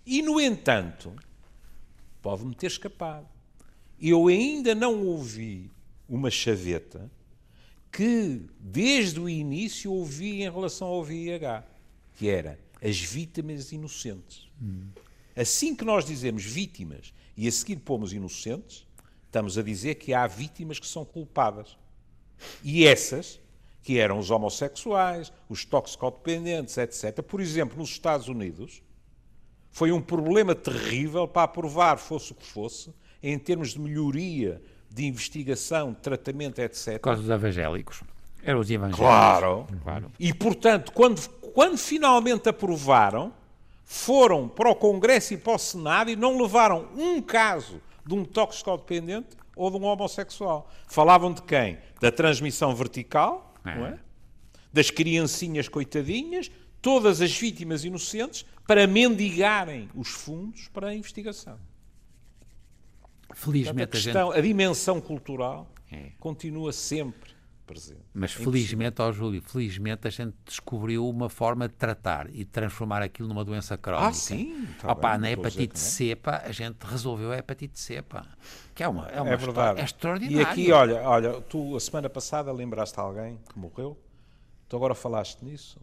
E, 0.06 0.22
no 0.22 0.40
entanto, 0.40 1.12
pode-me 2.20 2.54
ter 2.54 2.68
escapado. 2.68 3.28
Eu 4.00 4.28
ainda 4.28 4.74
não 4.74 5.04
ouvi 5.04 5.70
uma 6.08 6.30
chaveta 6.30 7.10
que, 7.90 8.42
desde 8.58 9.20
o 9.20 9.28
início, 9.28 9.92
ouvi 9.92 10.42
em 10.42 10.50
relação 10.50 10.88
ao 10.88 11.04
VIH, 11.04 11.64
que 12.16 12.28
era 12.28 12.58
as 12.82 12.98
vítimas 12.98 13.70
inocentes. 13.72 14.48
Hum. 14.60 14.88
Assim 15.36 15.74
que 15.74 15.84
nós 15.84 16.04
dizemos 16.04 16.44
vítimas 16.44 17.12
e 17.36 17.46
a 17.46 17.52
seguir 17.52 17.76
pomos 17.76 18.12
inocentes, 18.12 18.86
estamos 19.26 19.56
a 19.56 19.62
dizer 19.62 19.96
que 19.96 20.12
há 20.12 20.26
vítimas 20.26 20.78
que 20.78 20.86
são 20.86 21.04
culpadas. 21.04 21.76
E 22.62 22.86
essas, 22.86 23.40
que 23.82 23.98
eram 23.98 24.18
os 24.18 24.30
homossexuais, 24.30 25.32
os 25.48 25.64
toxicodependentes, 25.64 26.76
etc., 26.78 27.22
por 27.22 27.40
exemplo, 27.40 27.78
nos 27.78 27.90
Estados 27.90 28.28
Unidos, 28.28 28.82
foi 29.70 29.90
um 29.90 30.00
problema 30.00 30.54
terrível 30.54 31.26
para 31.26 31.44
aprovar, 31.44 31.98
fosse 31.98 32.32
o 32.32 32.34
que 32.34 32.46
fosse, 32.46 32.92
em 33.22 33.38
termos 33.38 33.70
de 33.70 33.80
melhoria 33.80 34.60
de 34.90 35.06
investigação, 35.06 35.92
de 35.92 36.00
tratamento, 36.00 36.60
etc. 36.60 36.94
Por 36.94 37.00
causa 37.00 37.22
dos 37.22 37.30
evangélicos. 37.30 38.02
Eram 38.42 38.60
os 38.60 38.70
evangélicos. 38.70 39.00
Claro. 39.00 39.66
claro. 39.82 40.12
E, 40.18 40.34
portanto, 40.34 40.92
quando, 40.92 41.26
quando 41.54 41.78
finalmente 41.78 42.48
aprovaram, 42.48 43.32
foram 43.84 44.48
para 44.48 44.70
o 44.70 44.74
Congresso 44.74 45.34
e 45.34 45.36
para 45.36 45.54
o 45.54 45.58
Senado 45.58 46.10
e 46.10 46.16
não 46.16 46.40
levaram 46.40 46.88
um 46.96 47.22
caso 47.22 47.80
de 48.04 48.14
um 48.14 48.24
toxicodependente 48.24 49.36
ou 49.56 49.70
de 49.70 49.76
um 49.76 49.84
homossexual. 49.84 50.70
Falavam 50.86 51.32
de 51.32 51.42
quem? 51.42 51.78
Da 52.00 52.10
transmissão 52.10 52.74
vertical, 52.74 53.54
é. 53.64 53.74
não 53.74 53.86
é? 53.86 53.98
das 54.72 54.90
criancinhas 54.90 55.68
coitadinhas, 55.68 56.50
todas 56.80 57.20
as 57.20 57.36
vítimas 57.36 57.84
inocentes, 57.84 58.46
para 58.66 58.86
mendigarem 58.86 59.88
os 59.94 60.08
fundos 60.08 60.68
para 60.68 60.88
a 60.88 60.94
investigação. 60.94 61.58
Felizmente 63.34 63.74
Portanto, 63.74 63.88
a, 63.88 63.92
questão, 63.92 64.30
a, 64.30 64.34
gente... 64.34 64.44
a 64.44 64.48
dimensão 64.48 65.00
cultural 65.00 65.68
é. 65.90 66.12
continua 66.18 66.72
sempre 66.72 67.31
presente. 67.72 68.00
Mas 68.12 68.30
é 68.32 68.34
felizmente, 68.34 69.00
ó 69.00 69.10
Júlio, 69.10 69.40
felizmente 69.42 70.06
a 70.06 70.10
gente 70.10 70.34
descobriu 70.44 71.08
uma 71.08 71.28
forma 71.28 71.68
de 71.68 71.74
tratar 71.74 72.28
e 72.30 72.38
de 72.38 72.44
transformar 72.44 73.02
aquilo 73.02 73.28
numa 73.28 73.44
doença 73.44 73.76
crónica. 73.78 74.08
Ah, 74.08 74.12
sim. 74.12 74.68
Tá 74.80 74.92
Opa, 74.92 75.16
na 75.16 75.30
hepatite 75.30 75.78
C, 75.78 76.14
pá, 76.16 76.42
a 76.44 76.52
gente 76.52 76.78
resolveu 76.84 77.32
a 77.32 77.38
hepatite 77.38 77.78
C, 77.78 78.02
pá, 78.02 78.26
que 78.74 78.82
é 78.82 78.88
uma, 78.88 79.08
é 79.08 79.20
uma 79.20 79.32
é 79.32 79.36
verdade. 79.36 79.80
é 79.80 79.84
extraordinário. 79.84 80.38
E 80.38 80.42
aqui, 80.42 80.72
olha, 80.72 81.02
olha, 81.02 81.40
tu 81.42 81.76
a 81.76 81.80
semana 81.80 82.08
passada 82.10 82.52
lembraste 82.52 82.98
alguém 83.00 83.38
que 83.50 83.58
morreu, 83.58 83.98
tu 84.68 84.76
agora 84.76 84.94
falaste 84.94 85.42
nisso, 85.42 85.80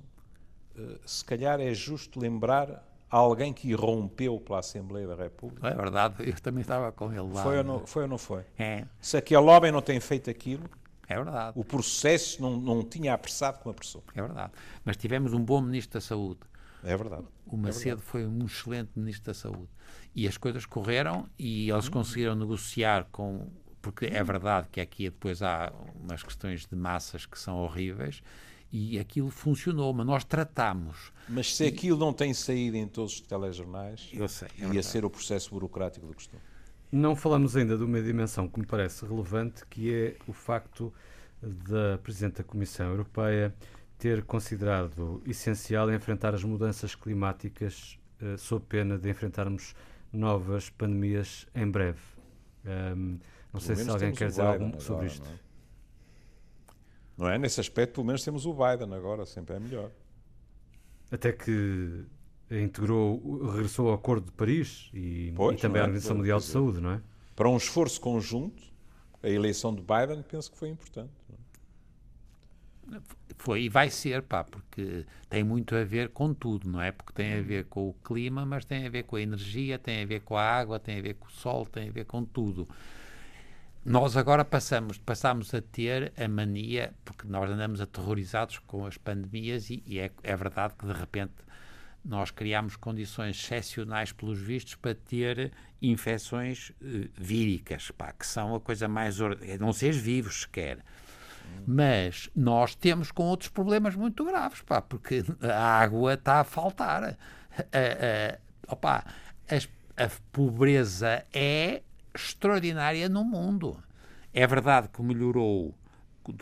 uh, 0.77 0.99
se 1.05 1.23
calhar 1.25 1.59
é 1.59 1.73
justo 1.73 2.19
lembrar 2.19 2.85
alguém 3.09 3.51
que 3.51 3.69
irrompeu 3.69 4.39
pela 4.39 4.59
Assembleia 4.59 5.07
da 5.07 5.15
República. 5.15 5.67
É 5.67 5.73
verdade, 5.73 6.15
eu 6.19 6.39
também 6.39 6.61
estava 6.61 6.91
com 6.91 7.11
ele 7.11 7.33
lá. 7.33 7.43
Foi 7.43 7.57
ou 7.57 7.63
não 7.63 7.85
foi? 7.85 8.03
Ou 8.03 8.07
não 8.07 8.17
foi? 8.17 8.43
É. 8.57 8.85
Se 9.01 9.17
aquele 9.17 9.41
homem 9.41 9.71
não 9.71 9.81
tem 9.81 9.99
feito 9.99 10.29
aquilo, 10.29 10.69
é 11.09 11.15
verdade. 11.15 11.59
O 11.59 11.65
processo 11.65 12.41
não, 12.41 12.57
não 12.57 12.83
tinha 12.83 13.13
apressado 13.13 13.59
como 13.59 13.71
apressou. 13.71 14.03
É 14.13 14.21
verdade. 14.21 14.53
Mas 14.85 14.95
tivemos 14.95 15.33
um 15.33 15.43
bom 15.43 15.59
Ministro 15.59 15.99
da 15.99 16.01
Saúde. 16.01 16.39
É 16.83 16.95
verdade. 16.95 17.25
O 17.47 17.57
Macedo 17.57 17.81
é 17.81 17.85
verdade. 17.85 18.01
foi 18.03 18.27
um 18.27 18.45
excelente 18.45 18.91
Ministro 18.95 19.25
da 19.25 19.33
Saúde. 19.33 19.69
E 20.15 20.27
as 20.27 20.37
coisas 20.37 20.65
correram 20.65 21.27
e 21.37 21.69
eles 21.69 21.89
conseguiram 21.89 22.35
negociar 22.35 23.07
com. 23.11 23.47
Porque 23.81 24.05
é 24.05 24.23
verdade 24.23 24.67
que 24.71 24.79
aqui 24.79 25.05
depois 25.05 25.41
há 25.41 25.73
umas 25.95 26.21
questões 26.21 26.65
de 26.65 26.75
massas 26.75 27.25
que 27.25 27.39
são 27.39 27.57
horríveis 27.57 28.21
e 28.71 28.99
aquilo 28.99 29.29
funcionou, 29.31 29.91
mas 29.93 30.05
nós 30.05 30.23
tratamos. 30.23 31.11
Mas 31.27 31.55
se 31.55 31.65
aquilo 31.65 31.97
não 31.97 32.13
tem 32.13 32.33
saído 32.33 32.77
em 32.77 32.87
todos 32.87 33.13
os 33.13 33.21
telejornais, 33.21 34.09
eu 34.13 34.27
sei, 34.27 34.47
é 34.59 34.67
ia 34.67 34.83
ser 34.83 35.03
o 35.05 35.09
processo 35.09 35.49
burocrático 35.49 36.05
do 36.05 36.13
costume. 36.13 36.41
Não 36.91 37.15
falamos 37.15 37.55
ainda 37.55 37.77
de 37.77 37.83
uma 37.83 38.01
dimensão 38.01 38.47
que 38.47 38.59
me 38.59 38.65
parece 38.65 39.05
relevante, 39.05 39.65
que 39.67 39.93
é 39.93 40.15
o 40.27 40.33
facto 40.33 40.91
da 41.41 41.97
Presidente 41.99 42.37
da 42.37 42.43
Comissão 42.43 42.89
Europeia 42.89 43.53
ter 43.97 44.23
considerado 44.23 45.21
essencial 45.25 45.91
enfrentar 45.93 46.33
as 46.33 46.43
mudanças 46.43 46.95
climáticas 46.95 47.99
uh, 48.21 48.37
sob 48.37 48.65
pena 48.65 48.97
de 48.97 49.09
enfrentarmos 49.09 49.75
novas 50.11 50.69
pandemias 50.69 51.45
em 51.53 51.69
breve. 51.69 51.99
Um, 52.65 53.19
não 53.53 53.59
sei 53.59 53.75
se 53.75 53.89
alguém 53.89 54.13
quer 54.13 54.29
dizer 54.29 54.41
algo 54.41 54.65
agora, 54.65 54.79
sobre 54.79 55.07
isto. 55.07 55.25
Não 57.17 57.27
é? 57.27 57.29
não 57.29 57.29
é? 57.29 57.37
Nesse 57.37 57.59
aspecto, 57.59 57.95
pelo 57.95 58.07
menos 58.07 58.23
temos 58.23 58.45
o 58.45 58.53
Biden 58.53 58.93
agora, 58.93 59.25
sempre 59.25 59.55
é 59.55 59.59
melhor. 59.59 59.91
Até 61.11 61.31
que 61.33 62.05
integrou, 62.51 63.45
regressou 63.51 63.89
ao 63.89 63.93
Acordo 63.93 64.25
de 64.25 64.31
Paris 64.31 64.89
e, 64.93 65.31
pois, 65.35 65.57
e 65.57 65.61
também 65.61 65.79
é? 65.79 65.81
à 65.81 65.85
Organização 65.85 66.17
Mundial 66.17 66.39
de 66.39 66.45
Saúde, 66.45 66.81
não 66.81 66.91
é? 66.91 67.01
Para 67.35 67.49
um 67.49 67.57
esforço 67.57 68.01
conjunto, 68.01 68.63
a 69.21 69.29
eleição 69.29 69.73
de 69.73 69.81
Biden 69.81 70.23
penso 70.23 70.51
que 70.51 70.57
foi 70.57 70.69
importante. 70.69 71.11
Foi 73.37 73.63
e 73.63 73.69
vai 73.69 73.89
ser, 73.89 74.23
pá, 74.23 74.43
porque 74.43 75.05
tem 75.29 75.43
muito 75.43 75.75
a 75.75 75.83
ver 75.83 76.09
com 76.09 76.33
tudo, 76.33 76.69
não 76.69 76.81
é? 76.81 76.91
Porque 76.91 77.13
tem 77.13 77.37
a 77.37 77.41
ver 77.41 77.65
com 77.65 77.89
o 77.89 77.93
clima, 77.93 78.45
mas 78.45 78.65
tem 78.65 78.85
a 78.85 78.89
ver 78.89 79.03
com 79.03 79.15
a 79.15 79.21
energia, 79.21 79.77
tem 79.77 80.03
a 80.03 80.05
ver 80.05 80.21
com 80.21 80.35
a 80.35 80.43
água, 80.43 80.79
tem 80.79 80.99
a 80.99 81.01
ver 81.01 81.13
com 81.13 81.27
o 81.27 81.31
sol, 81.31 81.65
tem 81.65 81.87
a 81.87 81.91
ver 81.91 82.05
com 82.05 82.25
tudo. 82.25 82.67
Nós 83.85 84.17
agora 84.17 84.43
passamos, 84.43 84.97
passamos 84.97 85.53
a 85.53 85.61
ter 85.61 86.11
a 86.17 86.27
mania, 86.27 86.93
porque 87.05 87.25
nós 87.27 87.49
andamos 87.49 87.79
aterrorizados 87.79 88.59
com 88.59 88.85
as 88.85 88.97
pandemias 88.97 89.69
e, 89.69 89.81
e 89.85 89.99
é, 89.99 90.11
é 90.21 90.35
verdade 90.35 90.73
que 90.77 90.85
de 90.85 90.91
repente 90.91 91.33
nós 92.03 92.31
criámos 92.31 92.75
condições 92.75 93.37
excepcionais, 93.37 94.11
pelos 94.11 94.39
vistos, 94.39 94.75
para 94.75 94.95
ter 94.95 95.51
infecções 95.81 96.69
uh, 96.81 97.09
víricas, 97.17 97.91
pá, 97.91 98.11
que 98.11 98.25
são 98.25 98.55
a 98.55 98.59
coisa 98.59 98.87
mais. 98.87 99.19
É 99.41 99.57
não 99.57 99.73
seres 99.73 99.97
vivos 99.97 100.41
sequer. 100.41 100.79
Mas 101.65 102.29
nós 102.35 102.75
temos 102.75 103.11
com 103.11 103.23
outros 103.23 103.49
problemas 103.49 103.95
muito 103.95 104.23
graves, 104.23 104.61
pá, 104.61 104.81
porque 104.81 105.23
a 105.41 105.79
água 105.79 106.13
está 106.13 106.41
a 106.41 106.43
faltar. 106.43 107.03
A, 107.03 107.11
a, 107.11 108.73
opa, 108.73 109.03
a, 109.49 110.03
a 110.03 110.09
pobreza 110.31 111.25
é 111.33 111.81
extraordinária 112.13 113.09
no 113.09 113.23
mundo. 113.23 113.81
É 114.33 114.45
verdade 114.45 114.89
que 114.89 115.01
melhorou 115.01 115.75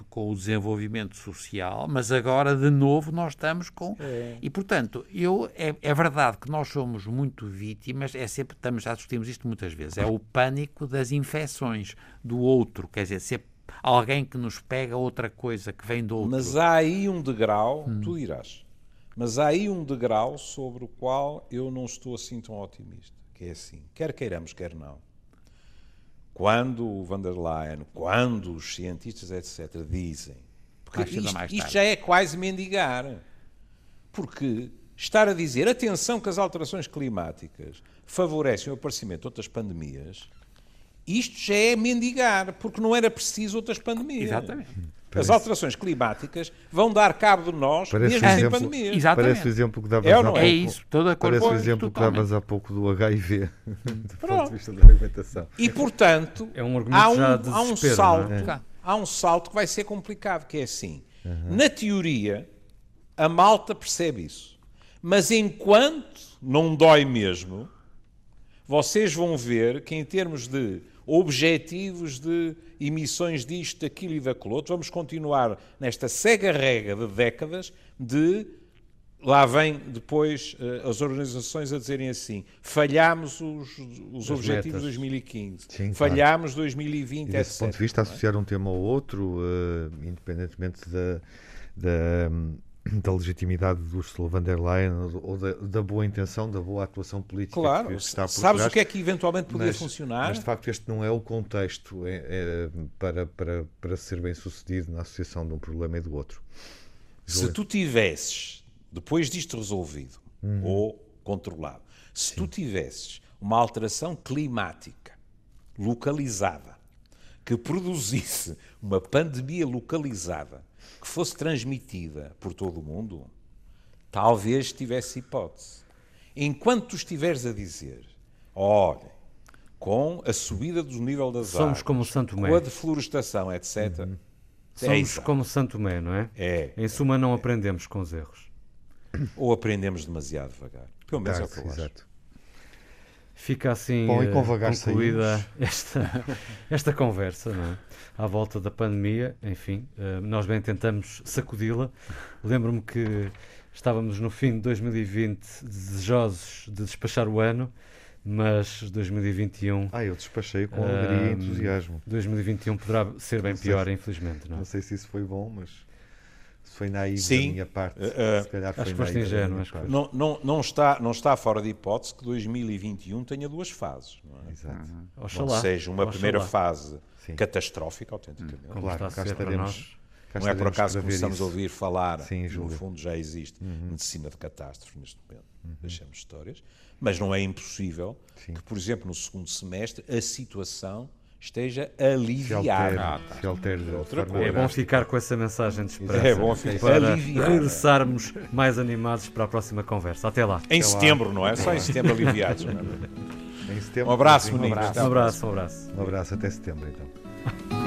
com 0.10 0.30
o 0.30 0.36
desenvolvimento 0.36 1.15
social, 1.15 1.88
mas 1.89 2.12
agora 2.12 2.56
de 2.56 2.69
novo 2.69 3.12
nós 3.12 3.34
estamos 3.34 3.69
com 3.69 3.95
é. 4.00 4.38
e 4.41 4.50
portanto 4.50 5.06
eu 5.12 5.50
é, 5.56 5.76
é, 5.82 5.93
verdade 5.93 6.38
que 6.38 6.50
nós 6.50 6.67
somos 6.69 7.06
muito 7.06 7.45
vítimas, 7.45 8.15
é 8.15 8.28
sempre 8.28 8.56
estamos 8.56 8.84
já 8.84 8.93
discutimos 8.93 9.28
isto 9.28 9.47
muitas 9.47 9.73
vezes, 9.73 9.97
é 9.97 10.06
o 10.06 10.19
pânico 10.19 10.88
das 10.88 11.12
infecções 11.12 11.95
do 12.23 12.39
outro, 12.39 12.88
quer 12.88 13.04
dizer, 13.04 13.19
se 13.19 13.39
alguém 13.82 14.23
que 14.26 14.38
nos 14.38 14.60
pega 14.60 14.95
outra 14.95 15.30
coisa 15.30 15.73
que 15.73 15.86
vem 15.86 16.04
do 16.04 16.15
outro. 16.15 16.32
Mas 16.32 16.56
há 16.56 16.73
aí 16.73 17.08
um 17.10 17.21
degrau, 17.21 17.86
hum. 17.88 18.02
tu 18.02 18.17
dirás, 18.17 18.65
mas 19.15 19.39
há 19.39 19.47
aí 19.47 19.69
um 19.69 19.84
degrau 19.84 20.38
sobre 20.38 20.84
o 20.84 20.88
qual 20.88 21.47
eu 21.52 21.71
não 21.71 21.86
estou 21.86 22.15
assim 22.15 22.39
tão 22.39 22.60
otimista, 22.60 23.15
que 23.34 23.45
é 23.45 23.52
assim, 23.52 23.84
quer 23.93 24.13
queiramos, 24.13 24.54
quer 24.54 24.73
não 24.73 25.07
quando 26.38 26.88
o 26.88 27.04
van 27.04 27.19
der 27.19 27.34
Leyen, 27.34 27.80
quando 27.95 28.54
os 28.54 28.76
cientistas, 28.76 29.32
etc., 29.32 29.82
dizem. 29.89 30.36
Porque 30.86 31.02
isto, 31.02 31.36
isto 31.50 31.71
já 31.71 31.82
é 31.82 31.95
quase 31.95 32.38
mendigar. 32.38 33.06
Porque 34.12 34.69
estar 34.95 35.28
a 35.28 35.34
dizer, 35.34 35.67
atenção 35.67 36.19
que 36.19 36.30
as 36.30 36.38
alterações 36.38 36.86
climáticas 36.86 37.82
favorecem 38.06 38.71
o 38.71 38.76
aparecimento 38.76 39.21
de 39.21 39.28
outras 39.30 39.47
pandemias, 39.47 40.30
isto 41.08 41.39
já 41.39 41.56
é 41.56 41.76
mendigar, 41.76 42.54
porque 42.54 42.80
não 42.80 42.95
era 42.95 43.10
preciso 43.10 43.58
outras 43.58 43.80
pandemias. 43.80 44.26
Exatamente. 44.26 44.69
Parece, 45.10 45.32
As 45.32 45.36
alterações 45.36 45.76
climáticas 45.76 46.52
vão 46.70 46.91
dar 46.91 47.13
cabo 47.13 47.52
de 47.52 47.58
nós, 47.58 47.91
mesmo 47.93 48.20
sem 48.20 48.30
exemplo, 48.30 48.60
pandemia. 48.60 48.93
Exatamente. 48.93 49.32
Parece 49.32 49.47
o 49.47 49.49
exemplo 49.49 49.84
que 49.84 49.89
davas 49.89 50.12
é 50.12 50.14
há 50.14 50.24
pouco. 50.24 50.38
É 50.38 50.47
isso, 50.47 50.86
toda 50.89 51.12
a 51.14 51.16
Parece 51.16 51.45
o 51.45 51.53
exemplo 51.53 51.91
que 51.91 51.99
davas 51.99 52.34
há 52.34 52.41
pouco 52.41 52.74
do 52.74 52.89
HIV, 52.89 53.49
do 53.66 54.18
ponto 54.18 54.45
de 54.45 54.51
vista 54.51 54.74
da 54.74 54.86
alimentação. 54.86 55.47
E, 55.58 55.70
portanto, 55.70 56.49
é 56.53 56.62
um 56.62 56.78
há, 56.91 57.10
um, 57.10 57.51
há 57.53 57.62
um 57.62 57.76
salto, 57.78 58.34
é? 58.34 58.62
há 58.84 58.95
um 58.95 59.05
salto 59.05 59.49
que 59.49 59.55
vai 59.55 59.66
ser 59.66 59.86
complicado, 59.86 60.45
que 60.45 60.58
é 60.58 60.64
assim. 60.64 61.03
Uhum. 61.24 61.55
Na 61.55 61.70
teoria, 61.70 62.49
a 63.16 63.30
malta 63.30 63.74
percebe 63.74 64.26
isso. 64.26 64.60
Mas 65.01 65.32
enquanto 65.32 66.22
não 66.41 66.76
dói 66.76 67.05
mesmo, 67.05 67.70
vocês 68.68 69.14
vão 69.14 69.38
ver 69.38 69.82
que 69.82 69.95
em 69.95 70.03
termos 70.03 70.47
de 70.47 70.82
objetivos 71.08 72.20
de 72.20 72.53
emissões 72.80 73.45
disto, 73.45 73.82
daquilo 73.82 74.14
e 74.14 74.20
daquilo 74.20 74.53
outro. 74.53 74.74
Vamos 74.74 74.89
continuar 74.89 75.58
nesta 75.80 76.10
cega 76.10 76.51
rega 76.51 76.95
de 76.95 77.08
décadas 77.08 77.74
de. 77.97 78.45
Lá 79.20 79.47
vem 79.47 79.80
depois 79.80 80.55
uh, 80.60 80.88
as 80.88 81.01
organizações 81.01 81.74
a 81.74 81.80
dizerem 81.80 82.10
assim: 82.10 82.45
falhámos 82.62 83.41
os, 83.41 83.68
os 84.14 84.30
objetivos 84.30 84.82
de 84.82 84.86
2015, 84.86 85.66
Sim, 85.70 85.91
falhámos 85.91 86.51
claro. 86.53 86.70
2020, 86.70 87.28
e 87.28 87.32
desse 87.32 87.49
etc. 87.49 87.60
ponto 87.62 87.74
de 87.74 87.80
vista, 87.80 88.01
é? 88.01 88.03
associar 88.03 88.38
um 88.38 88.43
tema 88.43 88.70
ao 88.70 88.76
outro, 88.76 89.39
uh, 89.39 90.05
independentemente 90.05 90.88
da, 90.88 91.20
da, 91.76 92.30
da 93.04 93.14
legitimidade 93.14 93.82
do 93.82 93.98
Ursula 93.98 94.30
von 94.30 94.42
der 94.42 94.60
Leyen 94.60 94.92
ou 95.22 95.38
da, 95.38 95.54
da 95.54 95.82
boa 95.82 96.06
intenção, 96.06 96.50
da 96.50 96.62
boa 96.62 96.84
atuação 96.84 97.22
política 97.22 97.60
Claro, 97.60 97.88
que 97.90 97.94
está 97.96 98.24
por 98.24 98.30
sabes 98.30 98.62
trás. 98.62 98.72
o 98.72 98.74
que 98.74 98.80
é 98.80 98.86
que 98.86 99.00
eventualmente 99.00 99.48
podia 99.48 99.68
mas, 99.68 99.78
funcionar? 99.78 100.30
Mas 100.30 100.40
de 100.40 100.46
facto 100.46 100.70
este 100.70 100.88
não 100.88 101.04
é 101.04 101.10
o 101.10 101.20
contexto 101.20 102.06
é, 102.06 102.24
é, 102.28 102.70
para, 102.98 103.26
para, 103.26 103.66
para 103.80 103.98
ser 103.98 104.22
bem 104.22 104.34
sucedido 104.34 104.92
na 104.92 105.02
associação 105.02 105.48
de 105.48 105.54
um 105.54 105.60
problema 105.60 105.98
e 105.98 106.02
do 106.02 106.14
outro. 106.16 106.42
Se 107.26 107.52
tu 107.52 107.66
tivesses, 107.66 108.64
depois 108.92 109.30
disto 109.30 109.58
resolvido 109.58 110.18
ou 110.64 111.04
controlado, 111.24 111.82
se 112.14 112.34
tu 112.36 112.48
tivesses 112.48 113.22
uma 113.40 113.58
alteração 113.58 114.16
climática 114.16 115.14
localizada 115.78 116.78
que 117.44 117.56
produzisse 117.58 118.58
uma 118.82 119.00
pandemia 119.00 119.66
localizada 119.66 120.66
que 121.08 121.14
fosse 121.14 121.36
transmitida 121.36 122.36
por 122.38 122.53
todo 122.53 122.82
o 122.82 122.84
mundo, 122.84 123.26
talvez 124.12 124.74
tivesse 124.74 125.20
hipótese. 125.20 125.86
Enquanto 126.36 126.88
tu 126.89 126.95
estiveres 126.97 127.45
a 127.45 127.53
dizer, 127.53 128.05
olhem, 128.53 129.10
com 129.80 130.22
a 130.26 130.34
subida 130.34 130.84
do 130.84 130.99
nível 130.99 131.32
das 131.32 131.47
Somos 131.47 131.68
águas, 131.68 131.82
como 131.82 132.03
Santo 132.03 132.36
Tomé. 132.36 132.49
com 132.49 132.55
a 132.55 132.60
deflorestação, 132.60 133.53
etc., 133.53 133.78
é 133.78 134.18
Somos 134.76 135.10
isso. 135.10 135.22
como 135.22 135.45
Santo 135.45 135.78
Tomé, 135.78 136.01
não 136.01 136.14
é? 136.14 136.30
É. 136.36 136.74
Em 136.78 136.88
suma, 136.88 137.18
não 137.18 137.34
aprendemos 137.34 137.88
com 137.88 138.01
os 138.01 138.12
erros. 138.12 138.51
Ou 139.36 139.51
aprendemos 139.53 140.05
demasiado 140.05 140.51
devagar. 140.53 140.88
Pelo 141.08 141.22
menos 141.22 141.39
é 141.39 141.43
o 141.43 141.47
que 141.47 141.58
eu 141.60 141.64
acho. 141.64 141.80
exato. 141.80 142.08
Fica 143.40 143.72
assim 143.72 144.08
Bom, 144.08 144.24
eh, 144.24 144.32
concluída 144.32 145.46
esta, 145.60 146.26
esta 146.72 146.92
conversa 146.92 147.54
não 147.54 147.64
é? 147.64 147.78
à 148.18 148.26
volta 148.26 148.60
da 148.60 148.72
pandemia. 148.72 149.38
Enfim, 149.44 149.88
eh, 149.96 150.20
nós 150.22 150.48
bem 150.48 150.60
tentamos 150.60 151.22
sacudi-la. 151.24 151.92
Lembro-me 152.44 152.82
que 152.82 153.32
estávamos 153.72 154.20
no 154.20 154.32
fim 154.32 154.54
de 154.54 154.62
2020 154.62 155.64
desejosos 155.64 156.66
de 156.68 156.84
despachar 156.84 157.28
o 157.28 157.40
ano, 157.40 157.72
mas 158.26 158.82
2021, 158.90 159.90
Ah, 159.92 160.04
eu 160.04 160.16
despachei 160.16 160.66
com 160.66 160.84
alegria 160.84 161.30
e 161.30 161.34
entusiasmo. 161.34 162.02
2021 162.08 162.76
poderá 162.76 163.08
ser 163.20 163.44
bem 163.44 163.56
sei 163.56 163.72
pior, 163.72 163.88
infelizmente. 163.88 164.50
Não 164.50 164.56
é? 164.56 164.58
Não 164.58 164.66
sei 164.66 164.82
se 164.82 164.96
isso 164.96 165.08
foi 165.10 165.24
bom, 165.24 165.48
mas 165.56 165.70
foi 166.72 166.89
naivo 166.89 167.18
Sim. 167.22 167.47
da 167.47 167.51
minha 167.53 167.65
parte. 167.65 167.99
Eh, 168.01 168.41
se 168.43 168.49
calhar 168.49 168.74
foi 168.74 168.82
acho 168.84 168.91
que 168.91 168.97
foste 168.97 169.13
naíve 169.13 169.28
ingênuo. 169.28 169.63
Não, 169.88 170.09
não, 170.13 170.39
não, 170.43 170.59
está, 170.61 170.99
não 170.99 171.11
está 171.11 171.36
fora 171.36 171.61
de 171.61 171.70
hipótese 171.70 172.13
que 172.15 172.24
2021 172.24 173.24
tenha 173.24 173.47
duas 173.49 173.70
fases. 173.70 174.20
Não, 174.24 174.47
é? 174.47 174.51
Exato. 174.51 174.91
Não 175.15 175.24
Oxalá. 175.26 175.61
seja 175.61 175.89
uma 175.91 176.03
Oxalá. 176.03 176.11
primeira 176.11 176.41
fase 176.41 176.99
Sim. 177.26 177.36
catastrófica, 177.36 178.13
autenticamente. 178.15 178.68
Como 178.68 178.82
Claro, 178.82 179.11
cá 179.11 179.24
estaremos. 179.26 179.97
Cá 180.34 180.39
Não 180.41 180.47
é 180.49 180.55
por 180.55 180.68
acaso 180.68 180.97
que 180.99 181.05
começamos 181.05 181.39
a 181.39 181.43
ouvir 181.45 181.70
falar, 181.70 182.20
Sim, 182.20 182.47
no 182.49 182.68
fundo 182.70 182.99
já 182.99 183.15
existe 183.18 183.63
Uhum. 183.63 183.88
medicina 183.91 184.30
de 184.30 184.36
catástrofes 184.38 184.99
neste 184.99 185.18
momento, 185.28 185.45
deixamos 185.82 186.18
histórias, 186.18 186.61
mas 186.99 187.18
não 187.18 187.34
é 187.34 187.41
impossível 187.41 188.18
Sim. 188.36 188.53
que, 188.53 188.61
por 188.61 188.78
exemplo, 188.78 189.07
no 189.07 189.13
segundo 189.15 189.49
semestre 189.49 190.03
a 190.13 190.22
situação 190.22 191.09
esteja 191.40 191.90
Se 191.98 192.04
aliviada. 192.04 193.20
altere, 193.48 193.80
se 193.80 193.86
de 193.86 193.96
Outra 193.96 194.26
coisa. 194.26 194.46
É 194.46 194.52
bom 194.52 194.68
ficar 194.68 195.06
com 195.06 195.16
essa 195.18 195.38
mensagem 195.38 195.86
de 195.86 195.92
esperança 195.92 196.28
É 196.28 196.36
bom 196.36 196.56
ficar 196.56 196.80
para 196.80 197.14
aliviada. 197.14 197.50
regressarmos 197.52 198.34
mais 198.52 198.78
animados 198.80 199.30
para 199.30 199.44
a 199.46 199.48
próxima 199.48 199.84
conversa. 199.84 200.28
Até 200.28 200.46
lá. 200.46 200.62
Em 200.70 200.82
lá. 200.82 200.88
setembro, 200.88 201.32
não 201.34 201.48
é? 201.48 201.56
Só 201.56 201.74
em 201.74 201.80
setembro 201.80 202.14
aliviados. 202.14 202.66
é? 202.66 203.74
Em 203.74 203.82
setembro, 203.82 204.10
Um 204.12 204.14
abraço, 204.14 204.54
meninos. 204.54 204.86
Até 204.86 205.04
Um 205.04 205.08
abraço, 205.08 205.46
um 205.46 205.50
abraço. 205.50 205.92
Um 205.98 206.02
abraço 206.02 206.34
até 206.34 206.50
setembro, 206.50 206.88
então. 206.90 207.87